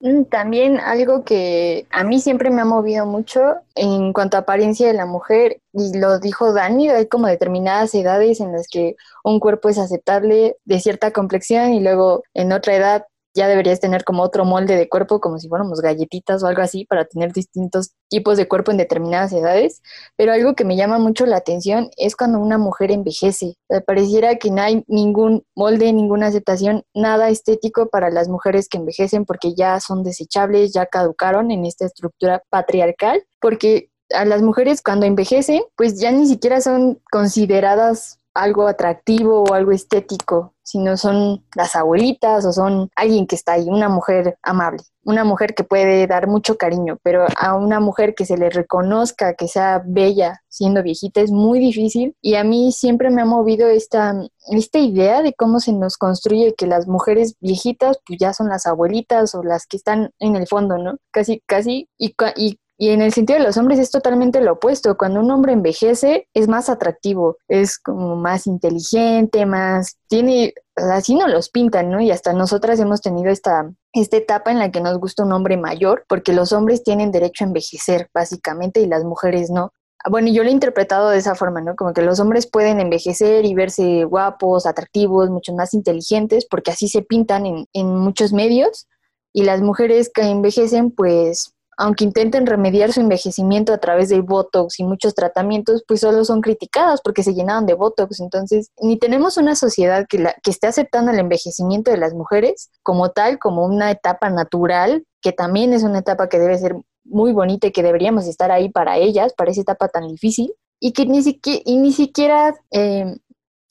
[0.00, 4.86] Mm, también algo que a mí siempre me ha movido mucho en cuanto a apariencia
[4.86, 9.40] de la mujer, y lo dijo Dani, hay como determinadas edades en las que un
[9.40, 14.22] cuerpo es aceptable de cierta complexión y luego en otra edad ya deberías tener como
[14.22, 18.36] otro molde de cuerpo, como si fuéramos galletitas o algo así, para tener distintos tipos
[18.36, 19.82] de cuerpo en determinadas edades.
[20.16, 23.56] Pero algo que me llama mucho la atención es cuando una mujer envejece.
[23.86, 29.24] Pareciera que no hay ningún molde, ninguna aceptación, nada estético para las mujeres que envejecen
[29.24, 35.06] porque ya son desechables, ya caducaron en esta estructura patriarcal, porque a las mujeres cuando
[35.06, 41.76] envejecen, pues ya ni siquiera son consideradas algo atractivo o algo estético, sino son las
[41.76, 46.26] abuelitas o son alguien que está ahí, una mujer amable, una mujer que puede dar
[46.26, 51.20] mucho cariño, pero a una mujer que se le reconozca que sea bella siendo viejita
[51.20, 54.14] es muy difícil y a mí siempre me ha movido esta,
[54.50, 58.66] esta idea de cómo se nos construye que las mujeres viejitas pues ya son las
[58.66, 60.96] abuelitas o las que están en el fondo, ¿no?
[61.10, 64.96] Casi, casi, y, y y en el sentido de los hombres es totalmente lo opuesto.
[64.96, 71.30] Cuando un hombre envejece es más atractivo, es como más inteligente, más tiene, así nos
[71.30, 72.00] los pintan, ¿no?
[72.00, 75.56] Y hasta nosotras hemos tenido esta, esta etapa en la que nos gusta un hombre
[75.56, 79.72] mayor, porque los hombres tienen derecho a envejecer, básicamente, y las mujeres no.
[80.10, 81.76] Bueno, yo lo he interpretado de esa forma, ¿no?
[81.76, 86.88] Como que los hombres pueden envejecer y verse guapos, atractivos, mucho más inteligentes, porque así
[86.88, 88.88] se pintan en, en muchos medios,
[89.32, 94.78] y las mujeres que envejecen, pues aunque intenten remediar su envejecimiento a través del Botox
[94.80, 98.20] y muchos tratamientos, pues solo son criticadas porque se llenaron de Botox.
[98.20, 102.70] Entonces, ni tenemos una sociedad que, la, que esté aceptando el envejecimiento de las mujeres
[102.82, 107.32] como tal, como una etapa natural, que también es una etapa que debe ser muy
[107.32, 111.06] bonita y que deberíamos estar ahí para ellas, para esa etapa tan difícil, y que
[111.06, 113.16] ni siquiera, y ni siquiera eh,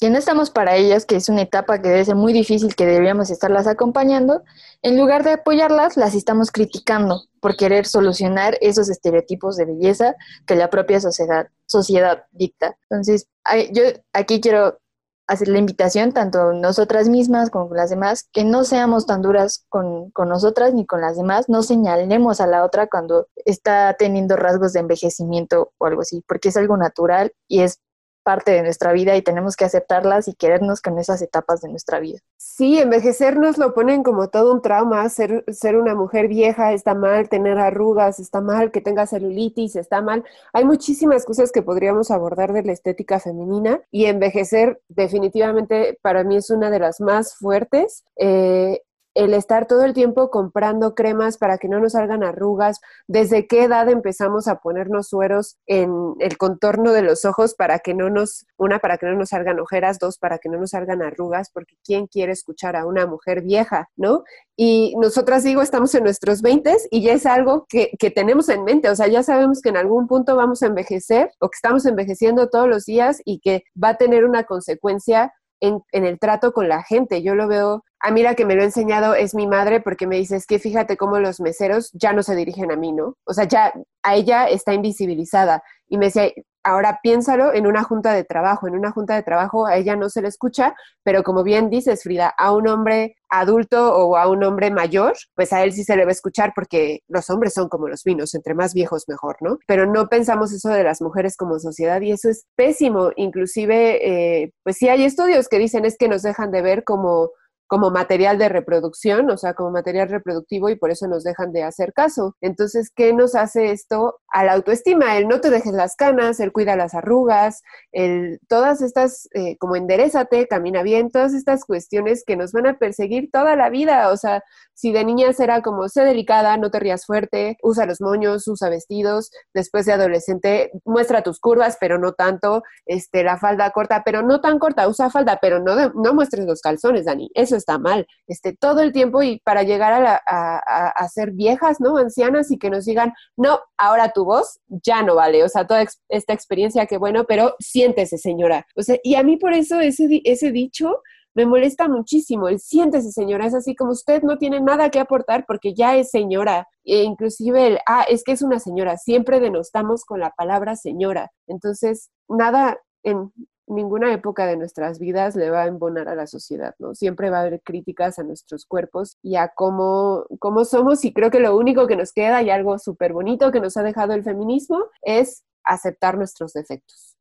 [0.03, 2.85] que no estamos para ellas, que es una etapa que debe ser muy difícil, que
[2.85, 4.43] deberíamos estarlas acompañando,
[4.81, 10.13] en lugar de apoyarlas, las estamos criticando por querer solucionar esos estereotipos de belleza
[10.45, 12.75] que la propia sociedad, sociedad dicta.
[12.89, 13.29] Entonces,
[13.71, 14.77] yo aquí quiero
[15.25, 20.11] hacer la invitación, tanto nosotras mismas como las demás, que no seamos tan duras con,
[20.11, 24.73] con nosotras ni con las demás, no señalemos a la otra cuando está teniendo rasgos
[24.73, 27.79] de envejecimiento o algo así, porque es algo natural y es
[28.23, 31.99] parte de nuestra vida y tenemos que aceptarlas y querernos con esas etapas de nuestra
[31.99, 32.19] vida.
[32.37, 35.43] Sí, envejecer nos lo ponen como todo un trauma, ser,
[35.75, 40.23] una mujer vieja está mal, tener arrugas está mal, que tenga celulitis está mal.
[40.53, 46.37] Hay muchísimas cosas que podríamos abordar de la estética femenina y envejecer definitivamente para mí
[46.37, 48.03] es una de las más fuertes.
[48.15, 48.81] Eh,
[49.13, 53.63] el estar todo el tiempo comprando cremas para que no nos salgan arrugas, desde qué
[53.63, 58.45] edad empezamos a ponernos sueros en el contorno de los ojos para que no nos,
[58.57, 61.75] una, para que no nos salgan ojeras, dos, para que no nos salgan arrugas, porque
[61.83, 64.23] ¿quién quiere escuchar a una mujer vieja, no?
[64.55, 68.63] Y nosotras, digo, estamos en nuestros 20 y ya es algo que, que tenemos en
[68.63, 71.85] mente, o sea, ya sabemos que en algún punto vamos a envejecer o que estamos
[71.85, 76.51] envejeciendo todos los días y que va a tener una consecuencia en, en, el trato
[76.51, 77.23] con la gente.
[77.23, 80.07] Yo lo veo a mí la que me lo ha enseñado es mi madre porque
[80.07, 83.15] me dice, es que fíjate cómo los meseros ya no se dirigen a mí, ¿no?
[83.25, 83.73] O sea, ya
[84.03, 85.63] a ella está invisibilizada.
[85.87, 86.29] Y me decía,
[86.63, 88.67] ahora piénsalo en una junta de trabajo.
[88.67, 92.03] En una junta de trabajo a ella no se le escucha, pero como bien dices,
[92.03, 95.95] Frida, a un hombre adulto o a un hombre mayor, pues a él sí se
[95.95, 99.37] le va a escuchar porque los hombres son como los vinos, entre más viejos mejor,
[99.39, 99.59] ¿no?
[99.65, 103.11] Pero no pensamos eso de las mujeres como sociedad y eso es pésimo.
[103.15, 107.29] Inclusive, eh, pues sí hay estudios que dicen es que nos dejan de ver como
[107.67, 111.63] como material de reproducción, o sea, como material reproductivo y por eso nos dejan de
[111.63, 112.35] hacer caso.
[112.41, 115.17] Entonces, ¿qué nos hace esto a la autoestima?
[115.17, 119.75] El no te dejes las canas, el cuida las arrugas, el todas estas, eh, como
[119.75, 124.09] enderezate, camina bien, todas estas cuestiones que nos van a perseguir toda la vida.
[124.11, 124.43] O sea,
[124.73, 128.69] si de niña era como, sé delicada, no te rías fuerte, usa los moños, usa
[128.69, 134.21] vestidos, después de adolescente, muestra tus curvas, pero no tanto, este, la falda corta, pero
[134.21, 137.31] no tan corta, usa falda, pero no, no muestres los calzones, Dani.
[137.33, 141.79] Eso es está mal, este, todo el tiempo y para llegar a, a, ser viejas,
[141.79, 141.97] ¿no?
[141.97, 145.85] Ancianas y que nos digan, no, ahora tu voz ya no vale, o sea, toda
[146.09, 148.65] esta experiencia, que bueno, pero siéntese, señora.
[148.75, 151.01] O sea, y a mí por eso ese, ese dicho
[151.35, 152.47] me molesta muchísimo.
[152.47, 156.11] El siéntese, señora, es así como usted no tiene nada que aportar porque ya es
[156.11, 156.67] señora.
[156.83, 158.97] E inclusive el, ah, es que es una señora.
[158.97, 161.31] Siempre denostamos con la palabra señora.
[161.47, 163.31] Entonces, nada, en,
[163.67, 166.95] ninguna época de nuestras vidas le va a embonar a la sociedad, ¿no?
[166.95, 171.31] Siempre va a haber críticas a nuestros cuerpos y a cómo, cómo somos y creo
[171.31, 174.23] que lo único que nos queda y algo súper bonito que nos ha dejado el
[174.23, 177.15] feminismo es aceptar nuestros defectos.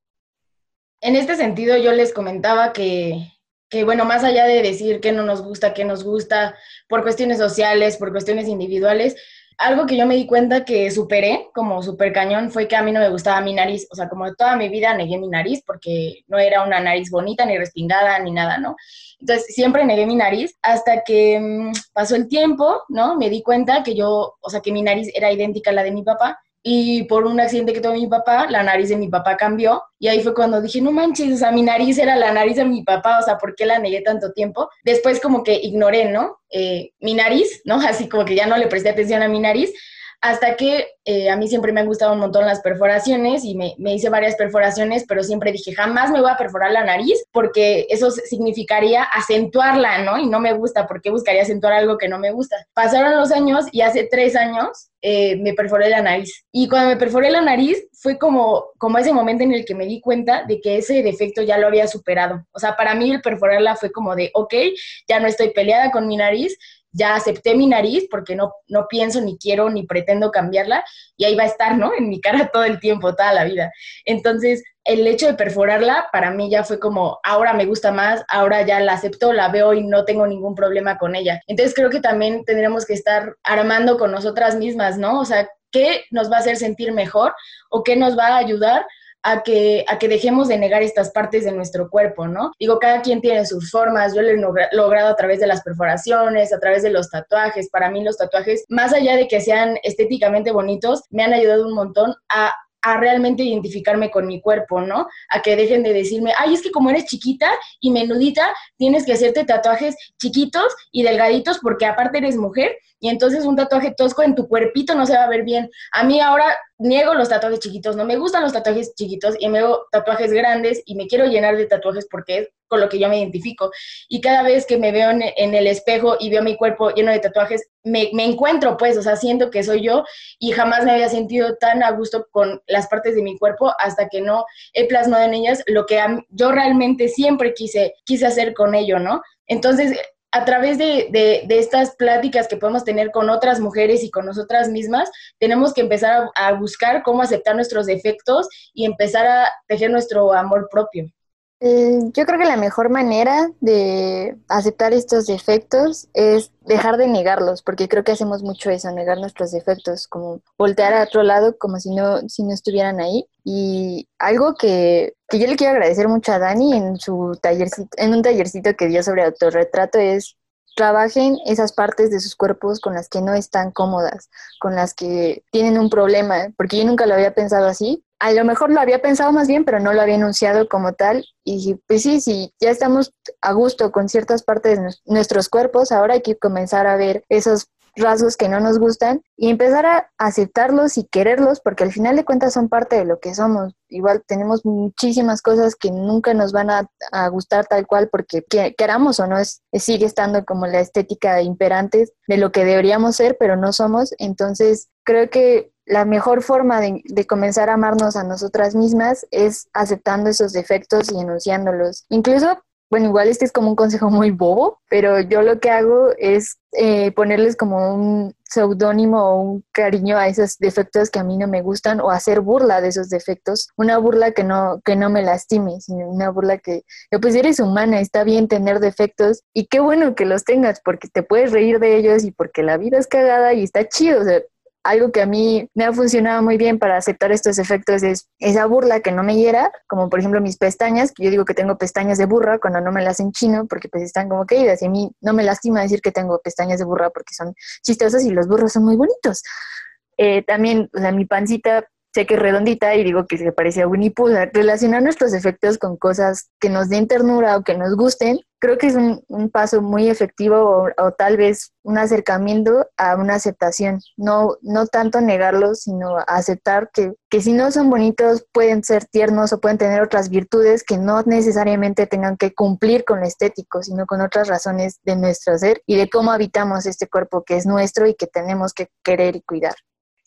[1.01, 3.33] En este sentido yo les comentaba que,
[3.69, 6.57] que bueno, más allá de decir qué no nos gusta, qué nos gusta,
[6.89, 9.17] por cuestiones sociales, por cuestiones individuales,
[9.63, 12.93] algo que yo me di cuenta que superé como super cañón fue que a mí
[12.93, 13.87] no me gustaba mi nariz.
[13.91, 17.45] O sea, como toda mi vida negué mi nariz porque no era una nariz bonita,
[17.47, 18.77] ni respingada, ni nada, ¿no?
[19.21, 23.17] Entonces siempre negué mi nariz hasta que mm, pasó el tiempo, ¿no?
[23.17, 25.93] Me di cuenta que yo, o sea, que mi nariz era idéntica a la de
[25.93, 29.37] mi papá y por un accidente que tuvo mi papá, la nariz de mi papá
[29.37, 32.57] cambió y ahí fue cuando dije, no manches, o sea, mi nariz era la nariz
[32.57, 34.69] de mi papá, o sea, ¿por qué la negué tanto tiempo?
[34.85, 36.41] Después como que ignoré, ¿no?
[36.51, 37.77] Eh, mi nariz, ¿no?
[37.89, 39.73] Así como que ya no le presté atención a mi nariz
[40.23, 43.75] hasta que eh, a mí siempre me han gustado un montón las perforaciones y me,
[43.93, 48.09] hice varias perforaciones, pero siempre dije, jamás me voy a perforar la nariz porque eso
[48.13, 50.19] significaría acentuarla, ¿no?
[50.19, 52.57] Y no me gusta, porque buscaría acentuar algo que no me gusta.
[52.73, 56.45] Pasaron los años y hace tres años eh, me perforé la nariz.
[56.53, 59.87] Y cuando me perforé la nariz fue como, como ese momento en el que me
[59.87, 62.47] di cuenta de que ese defecto ya lo había superado.
[62.53, 64.55] O sea, para mí el perforarla fue como de, ok,
[65.09, 66.57] ya no estoy peleada con mi nariz,
[66.93, 70.85] ya acepté mi nariz porque no, no pienso ni quiero ni pretendo cambiarla
[71.17, 71.93] y ahí va a estar, ¿no?
[71.95, 73.73] En mi cara todo el tiempo, toda la vida.
[74.05, 78.63] Entonces, el hecho de perforarla para mí ya fue como, ahora me gusta más, ahora
[78.63, 81.41] ya la acepto, la veo y no tengo ningún problema con ella.
[81.47, 85.21] Entonces, creo que también tendremos que estar armando con nosotras mismas, ¿no?
[85.21, 87.35] O sea, ¿qué nos va a hacer sentir mejor
[87.71, 88.85] o qué nos va a ayudar
[89.23, 92.53] a que, a que dejemos de negar estas partes de nuestro cuerpo, ¿no?
[92.59, 96.53] Digo, cada quien tiene sus formas, yo lo he logrado a través de las perforaciones,
[96.53, 100.53] a través de los tatuajes, para mí los tatuajes, más allá de que sean estéticamente
[100.53, 102.53] bonitos, me han ayudado un montón a
[102.83, 105.07] a realmente identificarme con mi cuerpo, ¿no?
[105.31, 109.13] A que dejen de decirme, ay, es que como eres chiquita y menudita, tienes que
[109.13, 114.37] hacerte tatuajes chiquitos y delgaditos porque aparte eres mujer y entonces un tatuaje tosco en
[114.37, 115.69] tu cuerpito no se va a ver bien.
[115.93, 119.59] A mí ahora niego los tatuajes chiquitos, no me gustan los tatuajes chiquitos y me
[119.59, 123.07] hago tatuajes grandes y me quiero llenar de tatuajes porque es con lo que yo
[123.11, 123.71] me identifico.
[124.09, 127.19] Y cada vez que me veo en, el espejo y veo mi cuerpo lleno de
[127.19, 130.05] tatuajes, me, encuentro, pues, o sea, siento que soy yo
[130.39, 134.09] y jamás me había sentido tan a gusto con las partes de mi cuerpo hasta
[134.09, 136.01] que no he plasmado en ellas lo que
[136.31, 139.21] yo realmente siempre quise, quise hacer con ello, ¿no?
[139.47, 139.95] Entonces,
[140.31, 145.11] a través de, estas pláticas que podemos tener con otras mujeres y con nosotras mismas,
[145.39, 150.69] tenemos que empezar a buscar cómo aceptar nuestros defectos y empezar a tejer nuestro amor
[150.71, 151.13] propio.
[151.65, 157.63] Eh, yo creo que la mejor manera de aceptar estos defectos es dejar de negarlos,
[157.63, 161.79] porque creo que hacemos mucho eso, negar nuestros defectos, como voltear a otro lado como
[161.79, 163.29] si no, si no estuvieran ahí.
[163.45, 168.13] Y algo que, que yo le quiero agradecer mucho a Dani en su tallercito, en
[168.13, 170.37] un tallercito que dio sobre autorretrato es
[170.75, 175.45] trabajen esas partes de sus cuerpos con las que no están cómodas, con las que
[175.53, 179.03] tienen un problema, porque yo nunca lo había pensado así, a lo mejor lo había
[179.03, 181.27] pensado más bien, pero no lo había enunciado como tal.
[181.43, 186.15] Y pues sí, sí, ya estamos a gusto con ciertas partes de nuestros cuerpos, ahora
[186.15, 187.67] hay que comenzar a ver esos
[187.97, 192.25] rasgos que no nos gustan y empezar a aceptarlos y quererlos porque al final de
[192.25, 193.75] cuentas son parte de lo que somos.
[193.89, 196.89] Igual tenemos muchísimas cosas que nunca nos van a,
[197.29, 198.45] gustar tal cual porque
[198.79, 199.37] queramos o no
[199.73, 204.15] sigue estando como la estética imperante de lo que deberíamos ser pero no somos.
[204.19, 210.31] Entonces creo que la mejor forma de, comenzar a amarnos a nosotras mismas es aceptando
[210.31, 212.05] esos defectos y enunciándolos.
[212.09, 212.59] Incluso
[212.93, 216.59] bueno, igual este es como un consejo muy bobo, pero yo lo que hago es
[216.73, 221.49] eh, ponerles como un seudónimo o un cariño a esos defectos que a mí no
[221.49, 223.71] me gustan o hacer burla de esos defectos.
[223.79, 227.61] Una burla que no, que no me lastime, sino una burla que, que pues eres
[227.61, 231.79] humana, está bien tener defectos y qué bueno que los tengas porque te puedes reír
[231.79, 234.21] de ellos y porque la vida es cagada y está chido.
[234.21, 234.43] O sea,
[234.85, 238.67] algo que a mí me ha funcionado muy bien para aceptar estos efectos es esa
[238.67, 241.79] burla que no me hiera, como por ejemplo mis pestañas, que yo digo que tengo
[241.79, 244.91] pestañas de burra cuando no me las enchino porque pues están como caídas y a
[244.91, 248.49] mí no me lastima decir que tengo pestañas de burra porque son chistosas y los
[248.49, 249.43] burros son muy bonitos.
[250.17, 251.85] Eh, también, o sea, mi pancita
[252.15, 254.29] sé que es redondita y digo que se parece a Winnie Pooh.
[254.53, 258.87] Relacionar nuestros efectos con cosas que nos den ternura o que nos gusten, creo que
[258.87, 263.99] es un, paso muy efectivo o, tal vez un acercamiento a una aceptación.
[264.17, 269.53] No, no tanto negarlos, sino aceptar que, que si no son bonitos pueden ser tiernos
[269.53, 274.07] o pueden tener otras virtudes que no necesariamente tengan que cumplir con lo estético, sino
[274.07, 278.07] con otras razones de nuestro ser y de cómo habitamos este cuerpo que es nuestro
[278.07, 279.75] y que tenemos que querer y cuidar.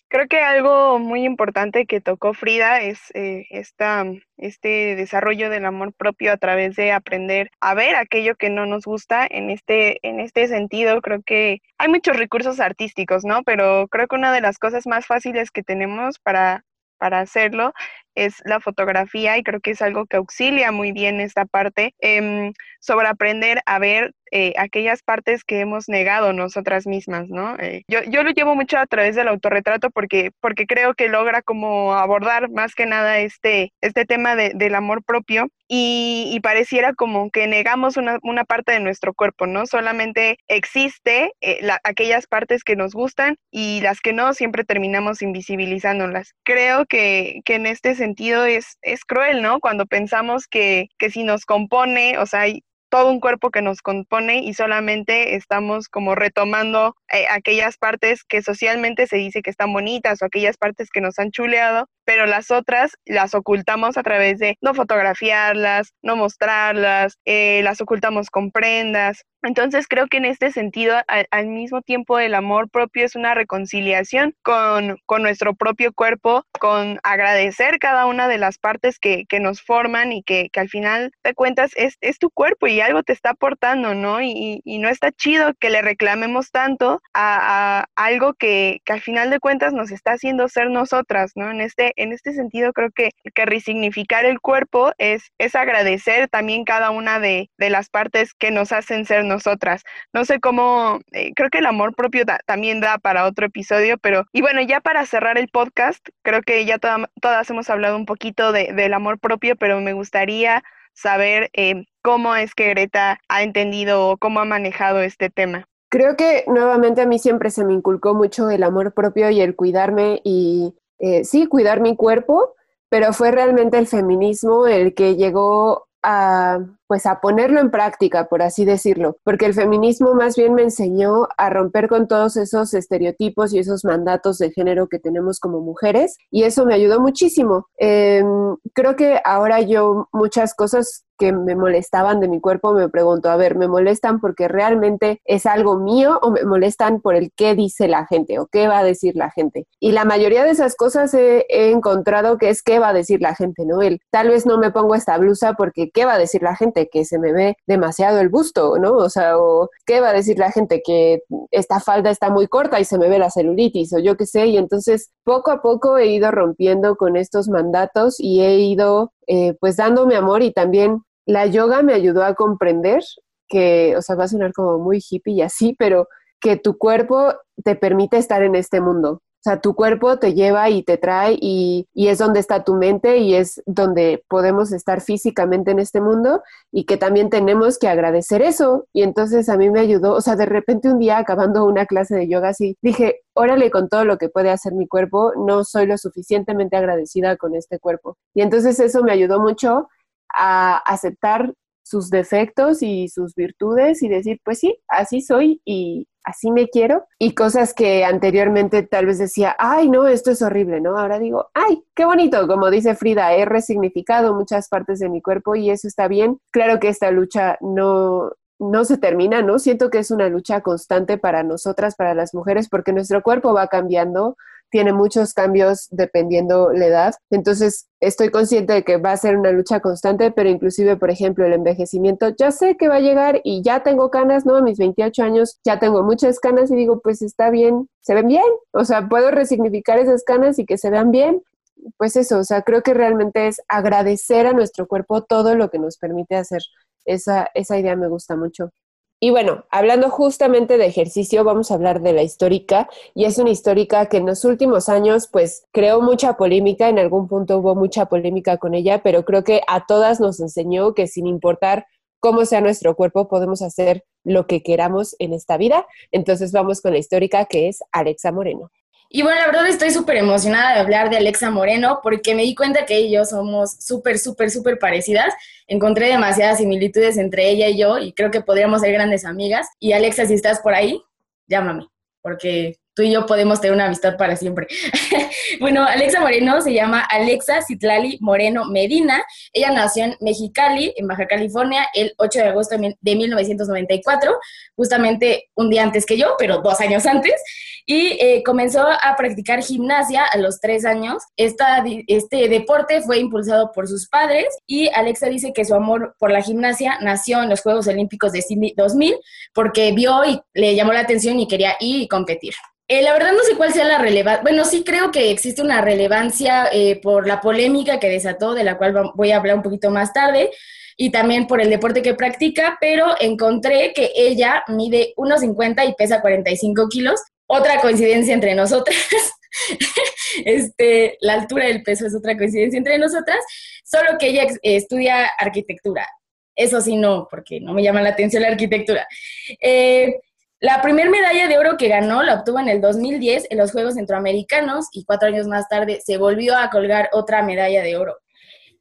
[0.08, 4.06] Creo que algo muy importante que tocó Frida es eh, esta,
[4.38, 8.86] este desarrollo del amor propio a través de aprender a ver aquello que no nos
[8.86, 9.28] gusta.
[9.30, 13.43] En este, en este sentido, creo que hay muchos recursos artísticos, ¿no?
[13.43, 16.64] Pero creo que una de las cosas más fáciles que tenemos para
[16.97, 17.74] para hacerlo
[18.16, 22.53] es la fotografía y creo que es algo que auxilia muy bien esta parte em,
[22.80, 27.56] sobre aprender a ver eh, aquellas partes que hemos negado nosotras mismas, ¿no?
[27.58, 31.42] Eh, yo, yo, lo llevo mucho a través del autorretrato porque, porque creo que logra
[31.42, 37.32] como abordar más que nada este, este tema de, del amor propio y, pareciera como
[37.32, 39.66] que negamos una, una, parte de nuestro cuerpo, ¿no?
[39.66, 46.34] Solamente existe eh, aquellas partes que nos gustan y las que no siempre terminamos invisibilizándolas.
[46.44, 49.62] Creo que, que en este sentido es, es cruel, ¿no?
[49.62, 52.48] Cuando pensamos que, que si nos compone, o sea,
[52.96, 58.41] todo un cuerpo que nos compone y solamente estamos como retomando eh, aquellas partes que
[58.41, 62.51] socialmente se dice que están bonitas o aquellas partes que nos han chuleado, pero las
[62.51, 69.24] otras las ocultamos a través de no fotografiarlas, no mostrarlas, eh, las ocultamos con prendas.
[69.45, 74.34] Entonces creo que en este sentido, al, mismo tiempo el amor propio es una reconciliación
[74.41, 79.62] con, con, nuestro propio cuerpo, con agradecer cada una de las partes que, que nos
[79.62, 83.14] forman y que, que, al final de cuentas es, es, tu cuerpo y algo te
[83.14, 84.20] está aportando, ¿no?
[84.20, 89.01] Y, y no está chido que le reclamemos tanto a, a algo que, que, al
[89.01, 91.51] final de cuentas nos está haciendo ser nosotras, ¿no?
[91.51, 96.66] En este, en este sentido creo que, que resignificar el cuerpo es, es agradecer también
[96.66, 99.84] cada una de, de las partes que nos hacen ser nosotras.
[100.14, 104.26] No sé cómo, eh, creo que el amor propio también da para otro episodio, pero
[104.32, 108.52] y bueno, ya para cerrar el podcast, creo que ya todas hemos hablado un poquito
[108.52, 114.10] de, del amor propio, pero me gustaría saber eh, cómo es que Greta ha entendido
[114.10, 115.68] o cómo ha manejado este tema.
[115.89, 119.56] Creo que nuevamente a mí siempre se me inculcó mucho el amor propio y el
[119.56, 122.56] cuidarme y eh, sí, cuidar mi cuerpo,
[122.89, 128.42] pero fue realmente el feminismo el que llegó a, pues a ponerlo en práctica, por
[128.42, 133.54] así decirlo, porque el feminismo más bien me enseñó a romper con todos esos estereotipos
[133.54, 137.68] y esos mandatos de género que tenemos como mujeres y eso me ayudó muchísimo.
[137.78, 143.30] Em, creo que ahora yo muchas cosas que me molestaban de mi cuerpo, me pregunto,
[143.30, 147.56] a ver, ¿me molestan porque realmente es algo mío o me molestan por el qué
[147.56, 149.66] dice la gente o qué va a decir la gente?
[149.80, 153.36] Y la mayoría de esas cosas he, encontrado que es qué va a decir la
[153.36, 153.82] gente, ¿no?
[153.82, 156.75] El, tal vez no me pongo esta blusa porque qué va a decir la gente
[156.92, 158.94] que se me ve demasiado el busto, ¿no?
[158.94, 161.22] O sea, o qué va a decir la gente que
[161.52, 164.48] esta falda está muy corta y se me ve la celulitis o yo qué sé.
[164.48, 169.56] Y entonces poco a poco he ido rompiendo con estos mandatos y he ido eh,
[169.60, 173.02] pues dándome amor y también la yoga me ayudó a comprender
[173.48, 176.08] que, o sea, va a sonar como muy hippie y así, pero
[176.40, 179.22] que tu cuerpo te permite estar en este mundo.
[179.46, 183.36] Sea, tu cuerpo te lleva y te trae y, es donde está tu mente y
[183.36, 186.41] es donde podemos estar físicamente en este mundo
[186.72, 188.88] y que también tenemos que agradecer eso.
[188.91, 192.16] Y entonces a mí me ayudó, o sea, de repente un día acabando una clase
[192.16, 195.86] de yoga así, dije, órale con todo lo que puede hacer mi cuerpo, no soy
[195.86, 198.18] lo suficientemente agradecida con este cuerpo.
[198.34, 199.89] Y entonces eso me ayudó mucho
[200.36, 206.52] a aceptar sus defectos y sus virtudes y decir, pues sí, así soy y así
[206.52, 207.06] me quiero.
[207.20, 210.98] Y cosas que anteriormente tal vez decía, ay, no, esto es horrible, ¿no?
[210.98, 215.56] Ahora digo, ay, qué bonito, como dice Frida, he resignificado muchas partes de mi cuerpo
[215.56, 216.40] y eso está bien.
[216.52, 219.60] Claro que esta lucha no, no se termina, ¿no?
[219.60, 223.68] Siento que es una lucha constante para nosotras, para las mujeres, porque nuestro cuerpo va
[223.68, 224.38] cambiando,
[224.70, 227.16] tiene muchos cambios dependiendo la edad.
[227.30, 231.45] Entonces, estoy consciente de que va a ser una lucha constante, pero inclusive, por ejemplo,
[231.45, 234.55] el envejecimiento, ya sé que va a llegar y ya tengo canas, ¿no?
[234.57, 238.28] A mis 28 años ya tengo muchas canas y digo, pues está bien, se ven
[238.28, 238.43] bien.
[238.72, 241.41] O sea, puedo resignificar esas canas y que se vean bien.
[241.97, 245.80] Pues eso, o sea, creo que realmente es agradecer a nuestro cuerpo todo lo que
[245.80, 246.61] nos permite hacer.
[247.05, 248.72] Esa, esa idea me gusta mucho.
[249.26, 253.50] Y bueno, hablando justamente de ejercicio, vamos a hablar de la histórica y es una
[253.50, 258.06] histórica que en los últimos años pues creó mucha polémica, en algún punto hubo mucha
[258.06, 261.88] polémica con ella, pero creo que a todas nos enseñó que sin importar
[262.20, 265.88] cómo sea nuestro cuerpo podemos hacer lo que queramos en esta vida.
[266.12, 268.70] Entonces vamos con la histórica que es Alexa Moreno.
[269.16, 272.53] Y bueno, la verdad estoy súper emocionada de hablar de Alexa Moreno porque me di
[272.53, 275.34] cuenta que ella y yo somos súper, súper, súper parecidas.
[275.68, 279.70] Encontré demasiadas similitudes entre ella y yo y creo que podríamos ser grandes amigas.
[279.80, 281.01] Y Alexa, si estás por ahí,
[281.47, 281.88] llámame,
[282.22, 284.68] porque tú y yo podemos tener una amistad para siempre.
[285.61, 289.24] bueno, Alexa Moreno se llama Alexa Citlali Moreno Medina.
[289.53, 294.39] Ella nació en Mexicali, en Baja California, el 8 de agosto de 1994,
[294.76, 297.34] justamente un día antes que yo, pero dos años antes.
[297.86, 301.22] Y eh, comenzó a practicar gimnasia a los tres años.
[301.38, 306.32] Esta, este deporte fue impulsado por sus padres y Alexa dice que su amor por
[306.32, 309.16] la gimnasia nació en los Juegos Olímpicos de Sydney 2000
[309.54, 312.54] porque vio y le llamó la atención y quería ir y competir.
[312.88, 314.44] Eh, la verdad no sé cuál sea la relevancia.
[314.44, 318.78] Bueno, sí creo que existe una relevancia eh, por la polémica que desató, de la
[318.78, 320.52] cual voy a hablar un poquito más tarde,
[320.96, 326.22] y también por el deporte que practica, pero encontré que ella mide 1,50 y pesa
[326.22, 327.20] 45 kilos.
[327.48, 328.98] Otra coincidencia entre nosotras.
[330.46, 333.39] este, la altura del peso es otra coincidencia entre nosotras,
[333.84, 336.08] solo que ella estudia arquitectura.
[336.56, 339.08] Eso sí, no, porque no me llama la atención la arquitectura.
[339.62, 340.20] Eh,
[340.62, 343.96] la primera medalla de oro que ganó la obtuvo en el 2010 en los Juegos
[343.96, 348.18] Centroamericanos y cuatro años más tarde se volvió a colgar otra medalla de oro.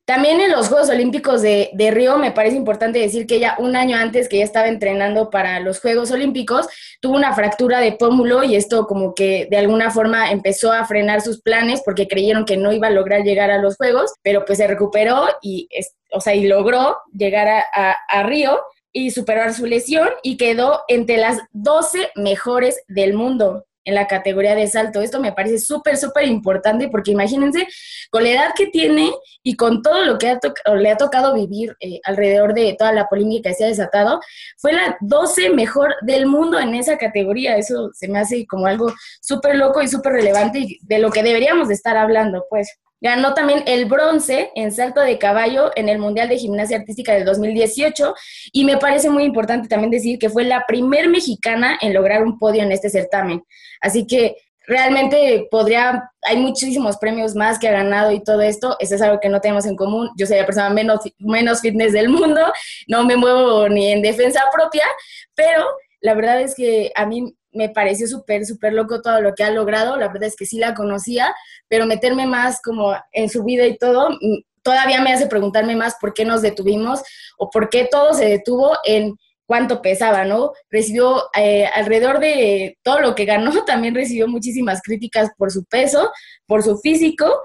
[0.06, 3.96] También en los Juegos Olímpicos de, Río me parece importante decir que ella un año
[3.96, 6.66] antes que ya estaba entrenando para los Juegos Olímpicos
[7.00, 11.22] tuvo una fractura de pómulo y esto como que de alguna forma empezó a frenar
[11.22, 14.58] sus planes porque creyeron que no iba a lograr llegar a los Juegos, pero pues
[14.58, 15.70] se recuperó y,
[16.12, 18.60] o sea, y logró llegar a, a Río
[18.92, 24.54] y superar su lesión y quedó entre las 12 mejores del mundo en la categoría
[24.54, 25.00] de salto.
[25.00, 27.66] Esto me parece súper, súper importante porque imagínense,
[28.10, 29.12] con la edad que tiene
[29.42, 30.38] y con todo lo que
[30.76, 34.20] le ha tocado vivir eh, alrededor de toda la polémica que se ha desatado,
[34.56, 37.56] fue la 12 mejor del mundo en esa categoría.
[37.56, 41.22] Eso se me hace como algo súper loco y súper relevante y de lo que
[41.22, 42.78] deberíamos de estar hablando, pues.
[43.00, 47.24] Ganó también el bronce en salto de caballo en el Mundial de Gimnasia Artística del
[47.24, 48.14] 2018
[48.52, 52.38] y me parece muy importante también decir que fue la primer mexicana en lograr un
[52.38, 53.42] podio en este certamen.
[53.80, 54.36] Así que
[54.66, 59.20] realmente podría, hay muchísimos premios más que ha ganado y todo esto, eso es algo
[59.20, 60.10] que no tenemos en común.
[60.16, 62.40] Yo soy la persona menos, menos fitness del mundo,
[62.88, 64.84] no me muevo ni en defensa propia,
[65.34, 65.66] pero
[66.00, 69.50] la verdad es que a mí me pareció súper, súper loco todo lo que ha
[69.50, 69.96] logrado.
[69.96, 71.34] La verdad es que sí la conocía,
[71.68, 75.96] pero meterme más como en su vida y todo, mm, todavía me hace preguntarme más
[76.00, 77.02] por qué nos detuvimos
[77.38, 80.52] o por qué todo se detuvo en cuánto pesaba, ¿no?
[80.70, 86.10] Recibió eh, alrededor de todo lo que ganó, también recibió muchísimas críticas por su peso,
[86.46, 87.42] por su físico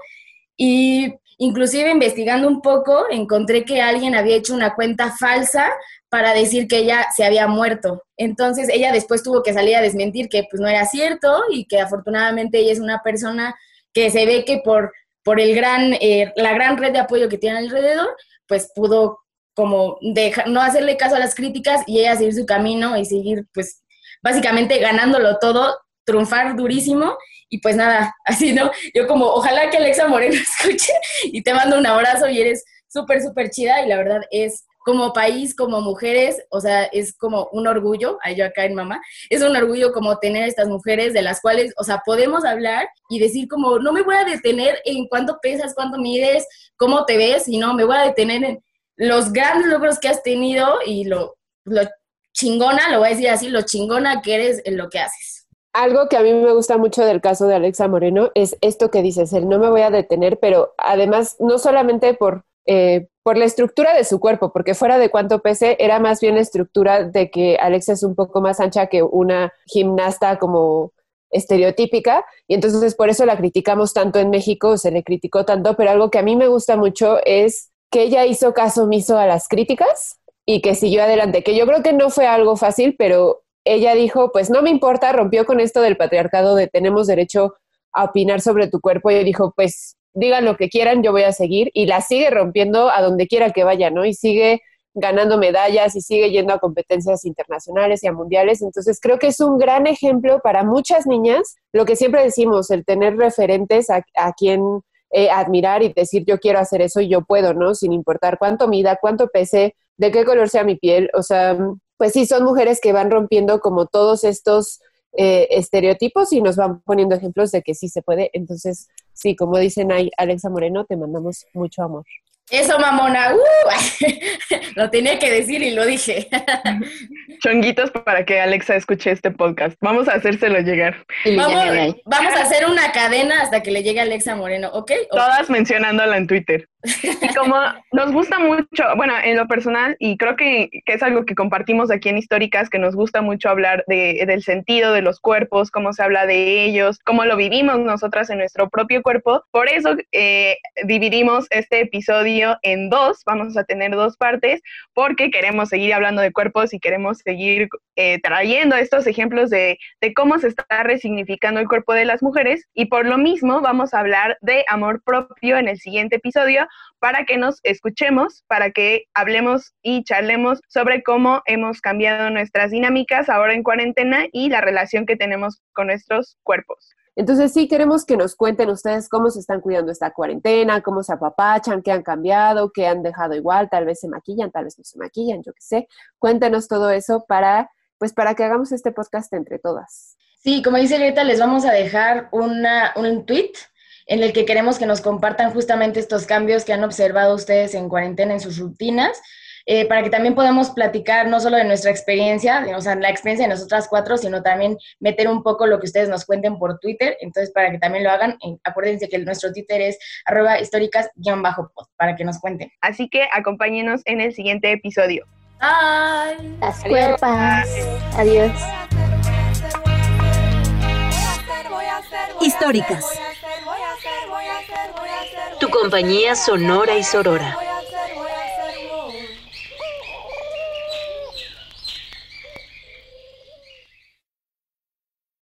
[0.56, 5.70] y inclusive investigando un poco encontré que alguien había hecho una cuenta falsa
[6.10, 8.02] para decir que ella se había muerto.
[8.16, 11.80] Entonces ella después tuvo que salir a desmentir que pues no era cierto y que
[11.80, 13.54] afortunadamente ella es una persona
[13.94, 14.92] que se ve que por,
[15.22, 19.20] por el gran, eh, la gran red de apoyo que tiene alrededor, pues pudo
[19.54, 23.46] como dejar, no hacerle caso a las críticas y ella seguir su camino y seguir
[23.54, 23.82] pues
[24.22, 27.16] básicamente ganándolo todo, triunfar durísimo
[27.48, 28.70] y pues nada, así, ¿no?
[28.94, 30.92] Yo como, ojalá que Alexa Moreno escuche
[31.24, 35.12] y te mando un abrazo y eres súper, súper chida y la verdad es como
[35.12, 39.42] país, como mujeres, o sea, es como un orgullo, ahí yo acá en mamá, es
[39.42, 43.46] un orgullo como tener estas mujeres de las cuales, o sea, podemos hablar y decir
[43.48, 47.74] como, no me voy a detener en cuánto pesas, cuánto mides, cómo te ves, sino
[47.74, 48.64] me voy a detener en
[48.96, 51.82] los grandes logros que has tenido y lo, lo
[52.32, 55.46] chingona, lo voy a decir así, lo chingona que eres en lo que haces.
[55.72, 59.02] Algo que a mí me gusta mucho del caso de Alexa Moreno es esto que
[59.02, 63.46] dices, el no me voy a detener, pero además no solamente por eh, por la
[63.46, 67.28] estructura de su cuerpo, porque fuera de cuánto pese, era más bien la estructura de
[67.28, 70.92] que Alexa es un poco más ancha que una gimnasta como
[71.32, 75.90] estereotípica, y entonces por eso la criticamos tanto en México, se le criticó tanto, pero
[75.90, 79.48] algo que a mí me gusta mucho es que ella hizo caso omiso a las
[79.48, 83.96] críticas y que siguió adelante, que yo creo que no fue algo fácil, pero ella
[83.96, 87.54] dijo, pues no me importa, rompió con esto del patriarcado de tenemos derecho
[87.92, 91.32] a opinar sobre tu cuerpo y dijo, pues digan lo que quieran, yo voy a
[91.32, 94.04] seguir y la sigue rompiendo a donde quiera que vaya, ¿no?
[94.04, 94.60] Y sigue
[94.94, 98.62] ganando medallas y sigue yendo a competencias internacionales y a mundiales.
[98.62, 102.84] Entonces creo que es un gran ejemplo para muchas niñas, lo que siempre decimos, el
[102.84, 104.02] tener referentes a,
[104.32, 104.80] quien
[105.12, 107.74] eh, admirar y decir yo quiero hacer eso y yo puedo, ¿no?
[107.74, 111.10] Sin importar cuánto mida, cuánto pese, de qué color sea mi piel.
[111.14, 111.56] O sea,
[111.96, 114.80] pues sí, son mujeres que van rompiendo como todos estos
[115.12, 118.30] eh, estereotipos y nos van poniendo ejemplos de que sí se puede.
[118.32, 118.88] Entonces,
[119.20, 122.04] sí, como dicen ahí, Alexa Moreno, te mandamos mucho amor.
[122.50, 123.32] Eso, mamona.
[123.32, 123.38] Uh,
[124.74, 126.28] lo tenía que decir y lo dije.
[127.44, 129.76] Chonguitos para que Alexa escuche este podcast.
[129.80, 130.96] Vamos a hacérselo llegar.
[131.36, 134.90] Vamos, a hacer una cadena hasta que le llegue Alexa Moreno, ¿ok?
[135.10, 136.68] Todas mencionándola en Twitter.
[136.82, 137.56] Y como
[137.92, 142.08] nos gusta mucho, bueno, en lo personal, y creo que, es algo que compartimos aquí
[142.08, 146.02] en Históricas, que nos gusta mucho hablar de, del sentido de los cuerpos, cómo se
[146.02, 149.44] habla de ellos, cómo lo vivimos nosotras en nuestro propio cuerpo.
[149.50, 154.62] Por eso eh, dividimos este episodio en dos, vamos a tener dos partes,
[154.94, 160.14] porque queremos seguir hablando de cuerpos y queremos seguir eh, trayendo estos ejemplos de, de
[160.14, 162.66] cómo se está resignificando el cuerpo de las mujeres.
[162.74, 167.24] Y por lo mismo vamos a hablar de amor propio en el siguiente episodio para
[167.24, 173.54] que nos escuchemos, para que hablemos y charlemos sobre cómo hemos cambiado nuestras dinámicas ahora
[173.54, 176.94] en cuarentena y la relación que tenemos con nuestros cuerpos.
[177.16, 181.12] Entonces sí queremos que nos cuenten ustedes cómo se están cuidando esta cuarentena, cómo se
[181.12, 184.84] apapachan, qué han cambiado, qué han dejado igual, tal vez se maquillan, tal vez no
[184.84, 185.88] se maquillan, yo qué sé.
[186.18, 190.16] Cuéntenos todo eso para, pues para que hagamos este podcast entre todas.
[190.38, 193.52] Sí, como dice Greta, les vamos a dejar una, un tweet
[194.06, 197.88] en el que queremos que nos compartan justamente estos cambios que han observado ustedes en
[197.88, 199.20] cuarentena en sus rutinas,
[199.66, 203.46] eh, para que también podamos platicar no solo de nuestra experiencia, o sea, la experiencia
[203.46, 207.16] de nosotras cuatro, sino también meter un poco lo que ustedes nos cuenten por Twitter.
[207.20, 212.24] Entonces, para que también lo hagan, acuérdense que nuestro Twitter es arroba históricas-post, para que
[212.24, 212.70] nos cuenten.
[212.80, 215.26] Así que acompáñenos en el siguiente episodio.
[215.60, 216.56] Bye.
[216.60, 217.68] Las cuerpas.
[218.16, 218.52] Adiós.
[222.40, 223.20] Históricas.
[225.60, 227.69] Tu compañía sonora y sorora.